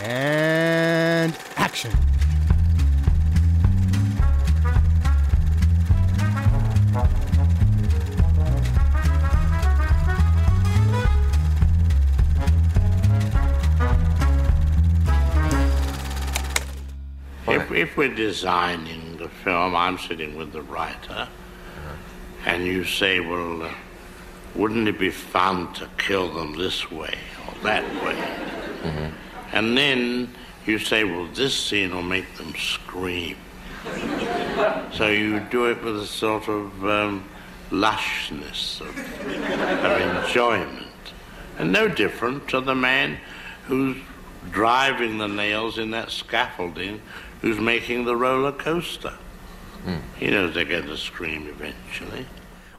And 0.00 1.36
action. 1.56 1.90
If, 17.48 17.72
if 17.72 17.96
we're 17.96 18.14
designing 18.14 19.16
the 19.16 19.28
film, 19.28 19.74
I'm 19.74 19.98
sitting 19.98 20.36
with 20.36 20.52
the 20.52 20.62
writer, 20.62 21.28
and 22.46 22.64
you 22.64 22.84
say, 22.84 23.20
well, 23.20 23.62
uh, 23.62 23.72
wouldn't 24.54 24.86
it 24.86 24.98
be 24.98 25.10
fun 25.10 25.72
to 25.74 25.88
kill 25.98 26.32
them 26.32 26.56
this 26.56 26.90
way 26.90 27.14
or 27.46 27.54
that 27.62 27.84
way? 28.04 29.12
And 29.52 29.76
then 29.76 30.34
you 30.66 30.78
say, 30.78 31.04
well, 31.04 31.26
this 31.26 31.54
scene 31.54 31.94
will 31.94 32.02
make 32.02 32.36
them 32.36 32.54
scream. 32.54 33.36
so 34.92 35.08
you 35.08 35.40
do 35.40 35.70
it 35.70 35.82
with 35.82 35.96
a 35.96 36.06
sort 36.06 36.48
of 36.48 36.84
um, 36.84 37.28
lushness 37.70 38.80
of, 38.80 38.88
of 38.88 40.24
enjoyment. 40.24 40.86
And 41.58 41.72
no 41.72 41.88
different 41.88 42.48
to 42.48 42.60
the 42.60 42.74
man 42.74 43.18
who's 43.66 43.96
driving 44.50 45.18
the 45.18 45.28
nails 45.28 45.78
in 45.78 45.90
that 45.90 46.10
scaffolding 46.10 47.00
who's 47.40 47.58
making 47.58 48.04
the 48.04 48.16
roller 48.16 48.52
coaster. 48.52 49.14
He 50.18 50.30
knows 50.30 50.54
they're 50.54 50.64
going 50.64 50.86
to 50.86 50.96
scream 50.96 51.48
eventually. 51.48 52.26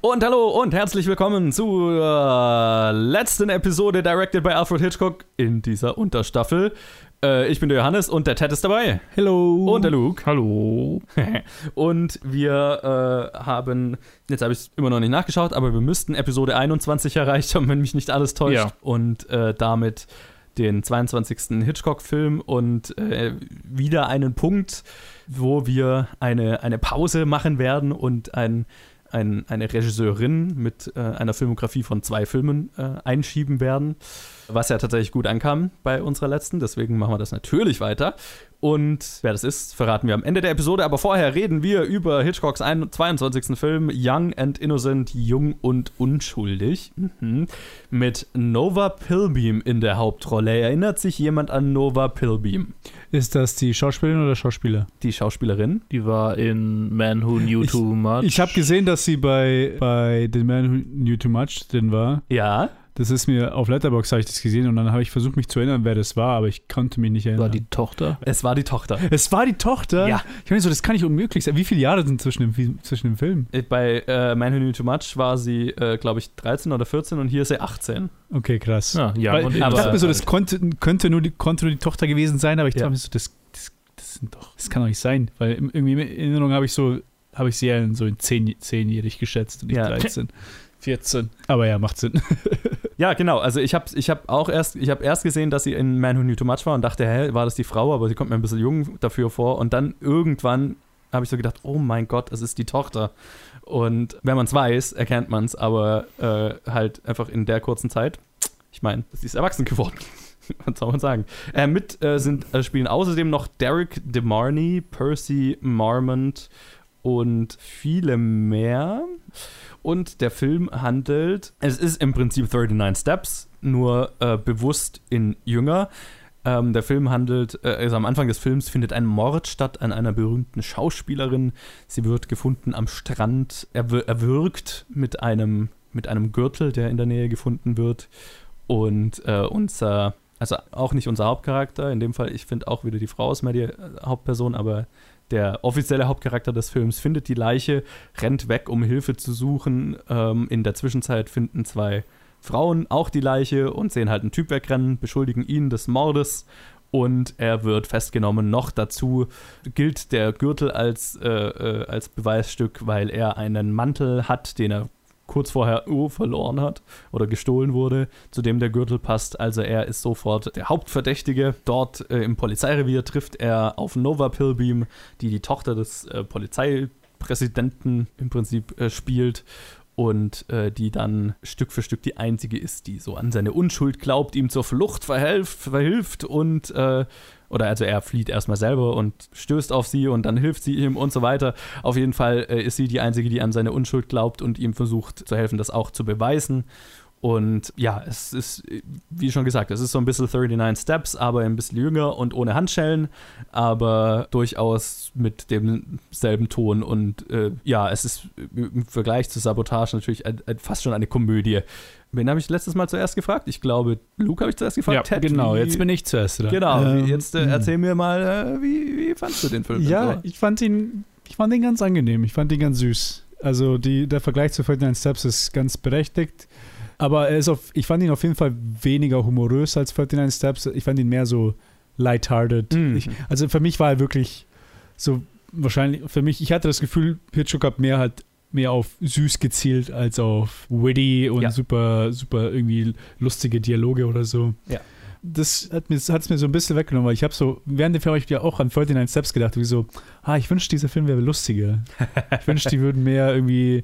Und 0.02 0.24
hallo 0.24 0.48
und 0.48 0.74
herzlich 0.74 1.08
willkommen 1.08 1.52
zur 1.52 2.94
letzten 2.94 3.50
Episode 3.50 4.02
Directed 4.02 4.44
by 4.44 4.52
Alfred 4.52 4.80
Hitchcock 4.80 5.26
in 5.36 5.62
dieser 5.62 5.98
Unterstaffel. 5.98 6.72
Äh, 7.22 7.50
ich 7.50 7.60
bin 7.60 7.68
der 7.68 7.80
Johannes 7.80 8.08
und 8.08 8.26
der 8.26 8.36
Ted 8.36 8.54
ist 8.54 8.64
dabei. 8.64 9.02
Hello. 9.16 9.74
Und 9.74 9.82
der 9.84 9.92
Luke. 9.92 10.26
Hallo. 10.26 11.02
und 11.76 12.18
wir 12.24 13.32
äh, 13.36 13.38
haben, 13.40 13.98
jetzt 14.30 14.42
habe 14.42 14.54
ich 14.54 14.60
es 14.60 14.72
immer 14.78 14.90
noch 14.90 15.02
nicht 15.02 15.10
nachgeschaut, 15.10 15.52
aber 15.52 15.74
wir 15.74 15.82
müssten 15.82 16.16
Episode 16.16 16.56
21 16.56 17.18
erreicht 17.18 17.54
haben, 17.54 17.68
wenn 17.68 17.82
mich 17.82 17.94
nicht 17.94 18.10
alles 18.10 18.36
täuscht. 18.36 18.56
Ja. 18.56 18.72
Und 18.80 19.30
äh, 19.30 19.54
damit 19.54 20.08
den 20.58 20.82
22. 20.82 21.66
Hitchcock-Film 21.66 22.40
und 22.40 22.98
äh, 22.98 23.34
wieder 23.64 24.08
einen 24.08 24.34
Punkt, 24.34 24.86
wo 25.28 25.66
wir 25.66 26.08
eine, 26.22 26.64
eine 26.64 26.78
Pause 26.78 27.26
machen 27.26 27.60
werden 27.60 27.92
und 27.92 28.36
ein, 28.36 28.66
ein, 29.12 29.46
eine 29.48 29.72
Regisseurin 29.72 30.54
mit 30.56 30.92
äh, 30.96 31.00
einer 31.00 31.34
Filmografie 31.34 31.84
von 31.84 32.04
zwei 32.04 32.26
Filmen 32.26 32.72
äh, 32.78 32.96
einschieben 33.04 33.60
werden, 33.60 33.96
was 34.48 34.70
ja 34.70 34.78
tatsächlich 34.78 35.12
gut 35.12 35.28
ankam 35.28 35.72
bei 35.84 36.02
unserer 36.02 36.28
letzten. 36.28 36.60
Deswegen 36.60 36.98
machen 36.98 37.14
wir 37.14 37.18
das 37.18 37.32
natürlich 37.32 37.82
weiter. 37.82 38.16
Und 38.62 39.20
wer 39.22 39.32
das 39.32 39.46
ist, 39.46 39.74
verraten 39.74 40.08
wir 40.08 40.14
am 40.16 40.24
Ende 40.24 40.42
der 40.42 40.52
Episode. 40.52 40.84
Aber 40.84 40.98
vorher 40.98 41.34
reden 41.34 41.64
wir 41.64 41.84
über 41.84 42.24
Hitchcocks 42.24 42.62
ein- 42.62 42.92
22. 42.92 43.58
Film 43.58 43.90
Young 43.94 44.34
and 44.34 44.58
Innocent, 44.58 45.14
Jung 45.14 45.56
und 45.62 45.94
Unschuldig. 45.98 46.92
Mhm. 46.98 47.48
Mit 47.90 48.28
Nova 48.34 48.90
Pilbeam 48.90 49.62
in 49.64 49.80
der 49.80 49.96
Hauptrolle. 49.98 50.58
Erinnert 50.60 51.00
sich 51.00 51.18
jemand 51.18 51.52
an 51.52 51.72
Nova 51.72 52.10
Pilbeam? 52.10 52.74
Ist 53.12 53.34
das 53.36 53.56
die 53.56 53.74
Schauspielerin 53.74 54.24
oder 54.24 54.36
Schauspieler? 54.36 54.88
Die 55.04 55.14
Schauspielerin? 55.14 55.82
Die 55.92 56.06
war 56.06 56.38
in 56.38 56.94
Man 56.96 57.26
Who 57.26 57.38
Knew 57.38 57.64
Ich- 57.64 57.72
Too 57.72 57.96
Much. 57.96 58.24
Ich 58.24 58.40
habe 58.42 58.52
gesehen, 58.54 58.86
dass 58.86 59.06
sie 59.06 59.16
bei, 59.18 59.76
bei 59.80 60.30
The 60.32 60.44
Man 60.44 60.70
Who 60.72 60.84
Knew 61.04 61.16
Too 61.18 61.30
Much 61.30 61.68
drin 61.72 61.92
war. 61.94 62.24
Ja. 62.30 62.70
Das 63.00 63.12
ist 63.12 63.28
mir 63.28 63.56
auf 63.56 63.70
Letterboxd 63.70 64.12
habe 64.12 64.20
ich 64.20 64.26
das 64.26 64.42
gesehen 64.42 64.68
und 64.68 64.76
dann 64.76 64.92
habe 64.92 65.02
ich 65.02 65.10
versucht, 65.10 65.38
mich 65.38 65.48
zu 65.48 65.60
erinnern, 65.60 65.86
wer 65.86 65.96
das 65.96 66.18
war, 66.18 66.36
aber 66.36 66.50
ich 66.50 66.68
konnte 66.68 67.00
mich 67.00 67.12
nicht 67.12 67.26
erinnern. 67.26 67.44
war 67.44 67.50
die 67.50 67.64
Tochter. 67.70 68.18
Es 68.20 68.44
war 68.44 68.56
die 68.56 68.66
Tochter. 68.66 69.00
es 69.10 69.32
war 69.32 69.46
die 69.46 69.54
Tochter? 69.54 70.06
Ja. 70.10 70.22
Ich 70.44 70.52
meine 70.52 70.60
so, 70.60 70.68
das 70.68 70.84
kann 70.84 70.96
nicht 70.96 71.06
unmöglich 71.06 71.46
sein. 71.46 71.56
Wie 71.56 71.64
viele 71.64 71.80
Jahre 71.80 72.06
sind 72.06 72.22
zwischen 72.22 72.52
dem, 72.54 72.84
zwischen 72.84 73.08
dem 73.08 73.16
Film? 73.16 73.48
Bei 73.70 74.04
äh, 74.06 74.36
Man 74.36 74.54
Who 74.54 74.58
Knew 74.58 74.74
Too 74.74 74.84
Much 74.84 75.16
war 75.16 75.38
sie, 75.38 75.70
äh, 75.70 75.98
glaube 75.98 76.20
ich, 76.20 76.36
13 76.36 76.74
oder 76.74 76.86
14 76.86 77.20
und 77.20 77.30
hier 77.30 77.44
ist 77.44 77.48
sie 77.48 77.62
18. 77.62 78.10
Okay, 78.34 78.60
krass. 78.60 78.96
Ja, 78.96 79.14
ja 79.18 79.32
Weil, 79.32 79.46
und 79.46 79.54
ich 79.56 79.62
dachte 79.62 79.94
mir 79.94 79.98
so, 79.98 80.08
das 80.08 80.26
konnte, 80.26 80.60
könnte, 80.82 81.10
nur 81.10 81.22
die, 81.22 81.32
konnte 81.32 81.64
nur 81.64 81.72
die 81.72 81.80
Tochter 81.80 82.06
gewesen 82.06 82.38
sein, 82.38 82.60
aber 82.60 82.68
ich 82.68 82.76
Ja. 82.76 82.82
dachte 82.82 82.92
mir 82.92 82.98
so, 82.98 83.08
das, 83.10 83.34
das, 83.54 83.72
das 83.96 84.14
sind 84.16 84.36
doch, 84.36 84.54
das 84.58 84.70
kann 84.70 84.82
doch 84.82 84.90
nicht 84.90 85.00
sein, 85.00 85.32
weil 85.38 85.54
irgendwie 85.54 85.94
in 85.94 86.00
Erinnerung 86.00 86.52
habe 86.52 86.66
ich 86.66 86.74
so, 86.74 86.98
habe 87.34 87.48
ich 87.48 87.56
sie 87.56 87.68
ja 87.68 87.78
in 87.78 87.96
so 87.96 88.06
in 88.06 88.20
10, 88.20 88.56
10-jährig 88.56 89.20
geschätzt 89.20 89.62
und 89.62 89.70
nicht 89.70 89.78
Ja. 89.78 89.88
13. 89.88 90.28
14. 90.82 91.30
Aber 91.48 91.68
ja, 91.68 91.80
macht 91.80 91.98
Sinn. 91.98 92.14
Ja, 93.00 93.14
genau. 93.14 93.38
Also 93.38 93.62
ich 93.62 93.74
habe 93.74 93.86
ich 93.96 94.10
hab 94.10 94.28
auch 94.28 94.50
erst, 94.50 94.76
ich 94.76 94.90
habe 94.90 95.06
erst 95.06 95.24
gesehen, 95.24 95.50
dass 95.50 95.64
sie 95.64 95.74
in 95.74 96.02
Man 96.02 96.18
Who 96.18 96.22
Knew 96.24 96.36
Too 96.36 96.44
Much 96.44 96.66
war 96.66 96.76
und 96.76 96.82
dachte, 96.82 97.08
hä, 97.08 97.34
war 97.34 97.46
das 97.46 97.56
die 97.56 97.64
Frau? 97.64 97.94
Aber 97.94 98.10
sie 98.10 98.14
kommt 98.14 98.30
mir 98.30 98.36
ein 98.36 98.42
bisschen 98.42 98.60
jung 98.60 99.00
dafür 99.00 99.30
vor. 99.30 99.58
Und 99.58 99.72
dann 99.72 99.96
irgendwann 100.02 100.76
habe 101.14 101.24
ich 101.24 101.30
so 101.30 101.38
gedacht, 101.38 101.62
oh 101.64 101.78
mein 101.78 102.10
Gott, 102.10 102.30
es 102.34 102.42
ist 102.42 102.58
die 102.58 102.66
Tochter. 102.66 103.12
Und 103.62 104.18
wenn 104.24 104.36
man 104.36 104.48
es 104.48 104.54
weiß, 104.54 104.92
erkennt 104.92 105.30
man 105.30 105.46
es, 105.46 105.56
aber 105.56 106.08
äh, 106.18 106.70
halt 106.70 107.02
einfach 107.08 107.30
in 107.30 107.46
der 107.46 107.62
kurzen 107.62 107.90
Zeit. 107.90 108.20
Ich 108.74 108.82
meine, 108.82 109.06
sie 109.14 109.28
ist 109.28 109.36
erwachsen 109.36 109.64
geworden. 109.64 109.96
Was 110.66 110.80
soll 110.80 110.92
man 110.92 111.00
sagen? 111.00 111.26
Äh, 111.54 111.68
mit 111.68 112.04
äh, 112.04 112.20
sind, 112.20 112.54
äh, 112.54 112.64
spielen 112.64 112.88
außerdem 112.88 113.30
noch 113.30 113.48
Derek 113.48 114.02
DeMarney, 114.04 114.82
Percy 114.82 115.58
Marmont 115.62 116.50
und 117.02 117.58
viele 117.62 118.18
mehr. 118.18 119.06
Und 119.82 120.22
der 120.22 120.32
Film 120.32 120.70
handelt, 120.72 121.54
es 121.60 121.78
ist 121.78 122.02
im 122.02 122.14
Prinzip 122.14 122.52
39 122.52 123.02
Steps, 123.02 123.50
nur 123.62 124.12
äh, 124.20 124.38
bewusst 124.38 125.02
in 125.10 125.36
jünger. 125.46 125.90
Ähm, 126.46 126.74
der 126.74 126.84
Film 126.84 127.10
handelt, 127.10 127.60
äh, 127.64 127.70
also 127.70 127.96
am 127.96 128.06
Anfang 128.06 128.28
des 128.28 128.38
Films 128.38 128.70
findet 128.70 128.94
ein 128.94 129.06
Mord 129.06 129.48
statt 129.48 129.82
an 129.82 129.92
einer 129.92 130.14
berühmten 130.14 130.64
Schauspielerin. 130.64 131.54
Sie 131.88 132.06
wird 132.06 132.30
gefunden 132.30 132.74
am 132.74 132.88
Strand, 132.88 133.68
erwür 133.74 134.08
erwürgt 134.08 134.86
mit 134.90 135.22
einem, 135.22 135.70
mit 135.92 136.08
einem 136.08 136.32
Gürtel, 136.32 136.72
der 136.72 136.90
in 136.90 136.98
der 136.98 137.06
Nähe 137.06 137.30
gefunden 137.30 137.78
wird. 137.78 138.08
Und 138.68 139.22
äh, 139.26 139.42
unser, 139.42 140.14
also 140.40 140.56
auch 140.72 140.94
nicht 140.94 141.08
unser 141.08 141.26
Hauptcharakter, 141.26 141.92
in 141.92 142.00
dem 142.00 142.14
Fall, 142.14 142.34
ich 142.34 142.46
finde 142.46 142.68
auch 142.68 142.86
wieder 142.86 143.00
die 143.00 143.08
Frau 143.08 143.32
ist 143.32 143.42
mehr 143.42 143.54
die 143.54 143.64
äh, 143.64 143.74
Hauptperson, 144.04 144.56
aber 144.56 144.88
der 145.32 145.64
offizielle 145.64 146.08
Hauptcharakter 146.08 146.52
des 146.52 146.70
Films 146.70 147.00
findet 147.00 147.28
die 147.28 147.34
Leiche, 147.34 147.84
rennt 148.18 148.48
weg, 148.48 148.70
um 148.70 148.84
Hilfe 148.84 149.16
zu 149.16 149.34
suchen. 149.34 149.98
Ähm, 150.10 150.48
in 150.50 150.64
der 150.64 150.74
Zwischenzeit 150.74 151.30
finden 151.30 151.66
zwei 151.66 152.04
Frauen 152.40 152.88
auch 152.90 153.10
die 153.10 153.20
Leiche 153.20 153.74
und 153.74 153.92
sehen 153.92 154.10
halt 154.10 154.22
einen 154.22 154.32
Typ 154.32 154.50
wegrennen, 154.50 155.00
beschuldigen 155.00 155.44
ihn 155.44 155.70
des 155.70 155.88
Mordes 155.88 156.46
und 156.92 157.36
er 157.38 157.64
wird 157.64 157.88
festgenommen. 157.88 158.50
Noch 158.50 158.72
dazu 158.72 159.28
gilt 159.76 160.12
der 160.12 160.34
Gürtel 160.34 160.72
als, 160.72 161.16
äh, 161.22 161.28
äh, 161.28 161.86
als 161.86 162.10
Beweisstück, 162.10 162.86
weil 162.88 163.10
er 163.10 163.38
einen 163.38 163.72
Mantel 163.72 164.28
hat, 164.28 164.58
den 164.58 164.72
er 164.72 164.90
kurz 165.30 165.52
vorher 165.52 165.84
oh, 165.88 166.10
verloren 166.10 166.60
hat 166.60 166.82
oder 167.12 167.28
gestohlen 167.28 167.74
wurde, 167.74 168.10
zu 168.32 168.42
dem 168.42 168.60
der 168.60 168.70
Gürtel 168.70 169.00
passt. 169.00 169.40
Also 169.40 169.62
er 169.62 169.86
ist 169.86 170.02
sofort 170.02 170.56
der 170.56 170.68
Hauptverdächtige. 170.68 171.56
Dort 171.66 172.10
äh, 172.10 172.24
im 172.24 172.36
Polizeirevier 172.36 173.06
trifft 173.06 173.36
er 173.36 173.78
auf 173.78 173.96
Nova 173.96 174.30
Pilbeam, 174.30 174.88
die 175.22 175.30
die 175.30 175.40
Tochter 175.40 175.76
des 175.76 176.06
äh, 176.06 176.24
Polizeipräsidenten 176.24 178.08
im 178.18 178.30
Prinzip 178.30 178.80
äh, 178.82 178.90
spielt 178.90 179.46
und 180.00 180.50
äh, 180.50 180.72
die 180.72 180.92
dann 180.92 181.36
Stück 181.44 181.74
für 181.74 181.82
Stück 181.82 182.02
die 182.02 182.16
einzige 182.16 182.58
ist, 182.58 182.88
die 182.88 183.00
so 183.00 183.16
an 183.16 183.34
seine 183.34 183.52
Unschuld 183.52 184.00
glaubt, 184.00 184.34
ihm 184.38 184.48
zur 184.48 184.64
Flucht 184.64 185.04
verhelf, 185.04 185.50
verhilft 185.50 186.24
und 186.24 186.72
äh, 186.72 187.04
oder 187.50 187.68
also 187.68 187.84
er 187.84 188.02
flieht 188.02 188.30
erstmal 188.30 188.56
selber 188.56 188.96
und 188.96 189.28
stößt 189.34 189.74
auf 189.74 189.88
sie 189.88 190.08
und 190.08 190.26
dann 190.26 190.38
hilft 190.38 190.64
sie 190.64 190.76
ihm 190.76 190.96
und 190.96 191.12
so 191.12 191.22
weiter. 191.22 191.54
Auf 191.84 191.98
jeden 191.98 192.14
Fall 192.14 192.46
äh, 192.50 192.62
ist 192.62 192.78
sie 192.78 192.88
die 192.88 193.02
einzige, 193.02 193.28
die 193.28 193.42
an 193.42 193.52
seine 193.52 193.74
Unschuld 193.74 194.08
glaubt 194.08 194.42
und 194.42 194.58
ihm 194.58 194.74
versucht 194.74 195.28
zu 195.28 195.36
helfen, 195.36 195.58
das 195.58 195.70
auch 195.70 195.92
zu 195.92 196.06
beweisen. 196.06 196.64
Und 197.22 197.74
ja, 197.76 198.02
es 198.08 198.32
ist, 198.32 198.64
wie 199.10 199.30
schon 199.32 199.44
gesagt, 199.44 199.72
es 199.72 199.82
ist 199.82 199.92
so 199.92 199.98
ein 200.00 200.06
bisschen 200.06 200.26
39 200.32 200.82
Steps, 200.82 201.16
aber 201.18 201.42
ein 201.42 201.58
bisschen 201.58 201.78
jünger 201.78 202.18
und 202.18 202.34
ohne 202.34 202.54
Handschellen, 202.54 203.10
aber 203.52 204.28
durchaus 204.32 205.12
mit 205.16 205.52
demselben 205.52 206.48
Ton. 206.50 206.82
Und 206.84 207.30
äh, 207.30 207.52
ja, 207.64 207.90
es 207.90 208.06
ist 208.06 208.24
im 208.56 208.86
Vergleich 208.86 209.30
zu 209.30 209.40
Sabotage 209.40 209.98
natürlich 209.98 210.26
ein, 210.26 210.42
ein, 210.46 210.60
fast 210.60 210.84
schon 210.84 210.94
eine 210.94 211.08
Komödie. 211.08 211.60
Wen 212.12 212.30
habe 212.30 212.40
ich 212.40 212.50
letztes 212.50 212.74
Mal 212.74 212.88
zuerst 212.88 213.16
gefragt? 213.16 213.48
Ich 213.48 213.60
glaube, 213.62 214.00
Luke 214.18 214.42
habe 214.44 214.50
ich 214.52 214.56
zuerst 214.56 214.78
gefragt. 214.78 214.96
Ja, 214.96 215.02
Ted, 215.20 215.22
genau, 215.30 215.56
wie- 215.56 215.60
jetzt 215.60 215.78
bin 215.78 215.90
ich 215.90 216.06
zuerst 216.06 216.40
dran. 216.42 216.50
Genau, 216.52 216.84
Ähm, 216.84 217.06
jetzt 217.06 217.36
äh, 217.36 217.44
erzähl 217.46 217.78
mir 217.78 217.96
mal, 217.96 218.22
äh, 218.58 218.62
wie, 218.62 219.10
wie 219.10 219.16
fandst 219.16 219.44
du 219.44 219.50
den 219.50 219.64
Film? 219.64 219.82
Ja, 219.82 220.14
so? 220.16 220.20
ich 220.24 220.40
fand 220.40 220.62
ihn, 220.62 221.04
ich 221.28 221.36
fand 221.36 221.54
ihn 221.54 221.62
ganz 221.62 221.82
angenehm. 221.82 222.24
Ich 222.24 222.34
fand 222.34 222.52
ihn 222.52 222.60
ganz 222.60 222.80
süß. 222.80 223.26
Also 223.42 223.78
die, 223.78 224.08
der 224.08 224.22
Vergleich 224.22 224.54
zu 224.54 224.64
39 224.64 225.00
Steps 225.00 225.26
ist 225.26 225.54
ganz 225.54 225.78
berechtigt. 225.78 226.48
Aber 227.00 227.30
er 227.30 227.38
ist 227.38 227.48
auf, 227.50 227.72
ich 227.74 227.88
fand 227.88 228.04
ihn 228.04 228.12
auf 228.12 228.22
jeden 228.24 228.36
Fall 228.36 228.54
weniger 228.82 229.26
humorös 229.26 229.76
als 229.78 229.98
39 229.98 230.36
Steps. 230.36 230.66
Ich 230.68 230.84
fand 230.84 231.00
ihn 231.00 231.10
mehr 231.10 231.26
so 231.26 231.56
lighthearted. 231.98 232.74
Mhm. 232.74 232.96
Ich, 232.98 233.10
also 233.30 233.48
für 233.50 233.60
mich 233.60 233.80
war 233.80 233.90
er 233.92 234.00
wirklich 234.00 234.46
so 234.98 235.24
wahrscheinlich, 235.52 236.02
für 236.08 236.22
mich, 236.22 236.42
ich 236.42 236.52
hatte 236.52 236.68
das 236.68 236.80
Gefühl, 236.80 237.18
Hitchcock 237.34 237.64
hat 237.64 237.80
mehr 237.80 237.98
halt 237.98 238.24
mehr 238.52 238.72
auf 238.72 238.88
süß 239.00 239.40
gezielt 239.40 239.92
als 239.92 240.20
auf 240.20 240.66
witty 240.70 241.30
und 241.30 241.42
Ja. 241.44 241.52
super, 241.52 242.12
super 242.12 242.52
irgendwie 242.52 242.94
lustige 243.20 243.62
Dialoge 243.62 244.06
oder 244.08 244.24
so. 244.24 244.54
Ja. 244.68 244.80
das 245.22 245.70
hat 245.72 245.84
es 245.90 246.10
mir, 246.10 246.34
mir 246.34 246.38
so 246.40 246.46
ein 246.48 246.52
bisschen 246.52 246.76
weggenommen, 246.76 247.06
weil 247.08 247.14
ich 247.14 247.24
habe 247.24 247.34
so, 247.34 247.62
während 247.66 247.96
dem 247.96 248.02
Film 248.02 248.12
habe 248.16 248.18
ich 248.24 248.30
ja 248.30 248.42
auch 248.42 248.60
an 248.60 248.68
39 248.74 249.10
Steps 249.12 249.34
gedacht, 249.34 249.56
wie 249.56 249.64
so, 249.64 249.86
ah, 250.24 250.38
ich 250.38 250.50
wünschte, 250.50 250.76
dieser 250.76 250.90
Film 250.90 251.08
wäre 251.08 251.20
lustiger. 251.22 251.84
ich 252.42 252.48
wünschte, 252.48 252.70
die 252.70 252.80
würden 252.80 253.04
mehr 253.04 253.34
irgendwie 253.34 253.84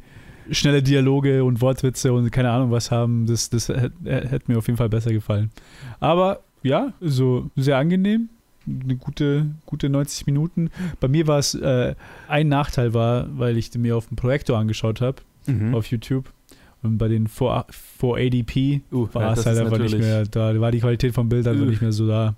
schnelle 0.51 0.81
Dialoge 0.83 1.43
und 1.43 1.61
Wortwitze 1.61 2.13
und 2.13 2.31
keine 2.31 2.49
Ahnung 2.51 2.71
was 2.71 2.91
haben. 2.91 3.25
Das, 3.25 3.49
das 3.49 3.69
hätte 3.69 3.91
hätt 4.05 4.47
mir 4.49 4.57
auf 4.57 4.67
jeden 4.67 4.77
Fall 4.77 4.89
besser 4.89 5.11
gefallen. 5.11 5.51
Aber 5.99 6.41
ja, 6.63 6.93
so 7.01 7.49
sehr 7.55 7.77
angenehm. 7.77 8.29
Eine 8.67 8.95
gute, 8.95 9.45
gute 9.67 9.89
90 9.89 10.25
Minuten. 10.25 10.71
Bei 10.99 11.07
mir 11.07 11.27
war 11.27 11.37
es, 11.37 11.53
äh, 11.53 11.93
ein 12.27 12.47
Nachteil 12.49 12.95
war, 12.95 13.27
weil 13.37 13.57
ich 13.57 13.71
mir 13.77 13.95
auf 13.95 14.07
dem 14.07 14.15
Projektor 14.17 14.57
angeschaut 14.57 15.01
habe, 15.01 15.17
Mhm. 15.45 15.75
auf 15.75 15.85
YouTube. 15.87 16.31
Und 16.81 16.97
bei 16.97 17.07
den 17.07 17.27
4, 17.27 17.65
480p 17.99 18.81
Uh, 18.91 19.07
war 19.13 19.21
ja, 19.21 19.33
es 19.33 19.45
halt 19.45 19.57
einfach 19.59 19.77
nicht 19.77 19.97
mehr 19.97 20.23
da. 20.25 20.59
War 20.59 20.71
die 20.71 20.79
Qualität 20.79 21.13
vom 21.13 21.29
Bild 21.29 21.47
einfach 21.47 21.61
Ugh. 21.63 21.69
nicht 21.69 21.81
mehr 21.81 21.91
so 21.91 22.07
da. 22.07 22.35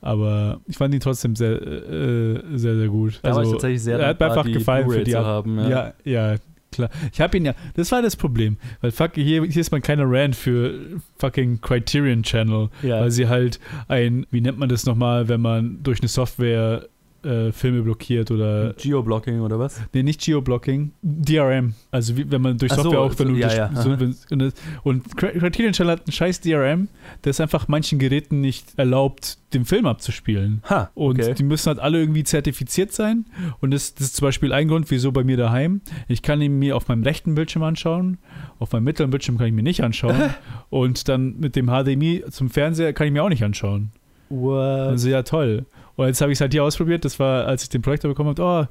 Aber 0.00 0.60
ich 0.66 0.76
fand 0.76 0.94
ihn 0.94 1.00
trotzdem 1.00 1.34
sehr, 1.34 1.60
äh, 1.60 2.40
sehr, 2.54 2.76
sehr 2.76 2.88
gut. 2.88 3.18
Da 3.22 3.34
war 3.34 3.42
ich 3.42 3.50
tatsächlich 3.50 3.82
sehr 3.82 3.98
er 3.98 4.08
hat 4.08 4.20
mir 4.20 4.26
einfach 4.26 4.44
gefallen 4.44 4.88
für 4.88 5.02
die 5.04 5.16
haben. 5.16 5.58
ja, 5.68 5.92
ja, 6.04 6.36
klar. 6.72 6.90
Ich 7.12 7.20
habe 7.20 7.36
ihn 7.36 7.44
ja, 7.44 7.54
das 7.74 7.92
war 7.92 8.02
das 8.02 8.16
Problem. 8.16 8.56
Weil 8.80 8.90
fuck, 8.90 9.14
hier, 9.14 9.44
hier 9.44 9.60
ist 9.60 9.72
man 9.72 9.82
keine 9.82 10.04
Rant 10.06 10.36
für 10.36 11.00
fucking 11.18 11.60
Criterion 11.60 12.22
Channel, 12.22 12.70
ja. 12.82 13.00
weil 13.00 13.10
sie 13.10 13.28
halt 13.28 13.60
ein, 13.88 14.26
wie 14.30 14.40
nennt 14.40 14.58
man 14.58 14.68
das 14.68 14.86
nochmal, 14.86 15.28
wenn 15.28 15.40
man 15.40 15.82
durch 15.82 16.00
eine 16.00 16.08
Software 16.08 16.88
äh, 17.28 17.52
Filme 17.52 17.82
blockiert 17.82 18.30
oder, 18.30 18.72
Geoblocking 18.74 19.40
oder 19.40 19.58
was? 19.58 19.80
nee, 19.92 20.02
nicht 20.02 20.20
Geoblocking, 20.20 20.92
DRM. 21.02 21.74
Also 21.90 22.16
wie, 22.16 22.30
wenn 22.30 22.40
man 22.42 22.58
durch 22.58 22.72
Ach 22.72 22.76
so, 22.76 22.82
Software 22.84 23.00
auch, 23.00 23.12
so, 23.12 23.24
ja, 23.28 23.54
ja, 23.54 23.70
so, 23.74 23.90
und, 23.90 24.54
und 24.82 25.16
Cri- 25.16 25.38
Criterion 25.38 25.72
Channel 25.72 25.92
hat 25.92 26.00
einen 26.06 26.12
scheiß 26.12 26.40
DRM, 26.40 26.88
der 27.24 27.30
es 27.30 27.40
einfach 27.40 27.68
manchen 27.68 27.98
Geräten 27.98 28.40
nicht 28.40 28.78
erlaubt, 28.78 29.38
den 29.54 29.64
Film 29.64 29.86
abzuspielen. 29.86 30.62
Ha, 30.68 30.90
Und 30.94 31.20
okay. 31.20 31.34
die 31.34 31.42
müssen 31.42 31.68
halt 31.68 31.78
alle 31.78 31.98
irgendwie 31.98 32.24
zertifiziert 32.24 32.92
sein. 32.92 33.24
Und 33.60 33.70
das, 33.72 33.94
das 33.94 34.08
ist 34.08 34.16
zum 34.16 34.26
Beispiel 34.26 34.52
ein 34.52 34.68
Grund, 34.68 34.90
wieso 34.90 35.12
bei 35.12 35.24
mir 35.24 35.36
daheim. 35.36 35.80
Ich 36.06 36.22
kann 36.22 36.40
ihn 36.42 36.58
mir 36.58 36.76
auf 36.76 36.88
meinem 36.88 37.02
rechten 37.02 37.34
Bildschirm 37.34 37.62
anschauen, 37.62 38.18
auf 38.58 38.72
meinem 38.72 38.84
mittleren 38.84 39.10
Bildschirm 39.10 39.38
kann 39.38 39.46
ich 39.46 39.52
mir 39.54 39.62
nicht 39.62 39.82
anschauen. 39.82 40.34
und 40.70 41.08
dann 41.08 41.38
mit 41.38 41.56
dem 41.56 41.66
HDMI 41.68 42.24
zum 42.30 42.50
Fernseher 42.50 42.92
kann 42.92 43.06
ich 43.06 43.12
mir 43.12 43.22
auch 43.22 43.28
nicht 43.30 43.42
anschauen. 43.44 43.90
What? 44.28 44.58
Also 44.58 45.08
ja, 45.08 45.22
toll. 45.22 45.64
Und 45.98 46.06
jetzt 46.06 46.20
habe 46.20 46.30
ich 46.32 46.36
es 46.36 46.40
halt 46.40 46.52
hier 46.52 46.62
ausprobiert. 46.64 47.04
Das 47.04 47.18
war, 47.18 47.46
als 47.46 47.64
ich 47.64 47.68
den 47.68 47.82
Projektor 47.82 48.08
bekommen 48.08 48.30
habe, 48.30 48.42
oh, 48.42 48.66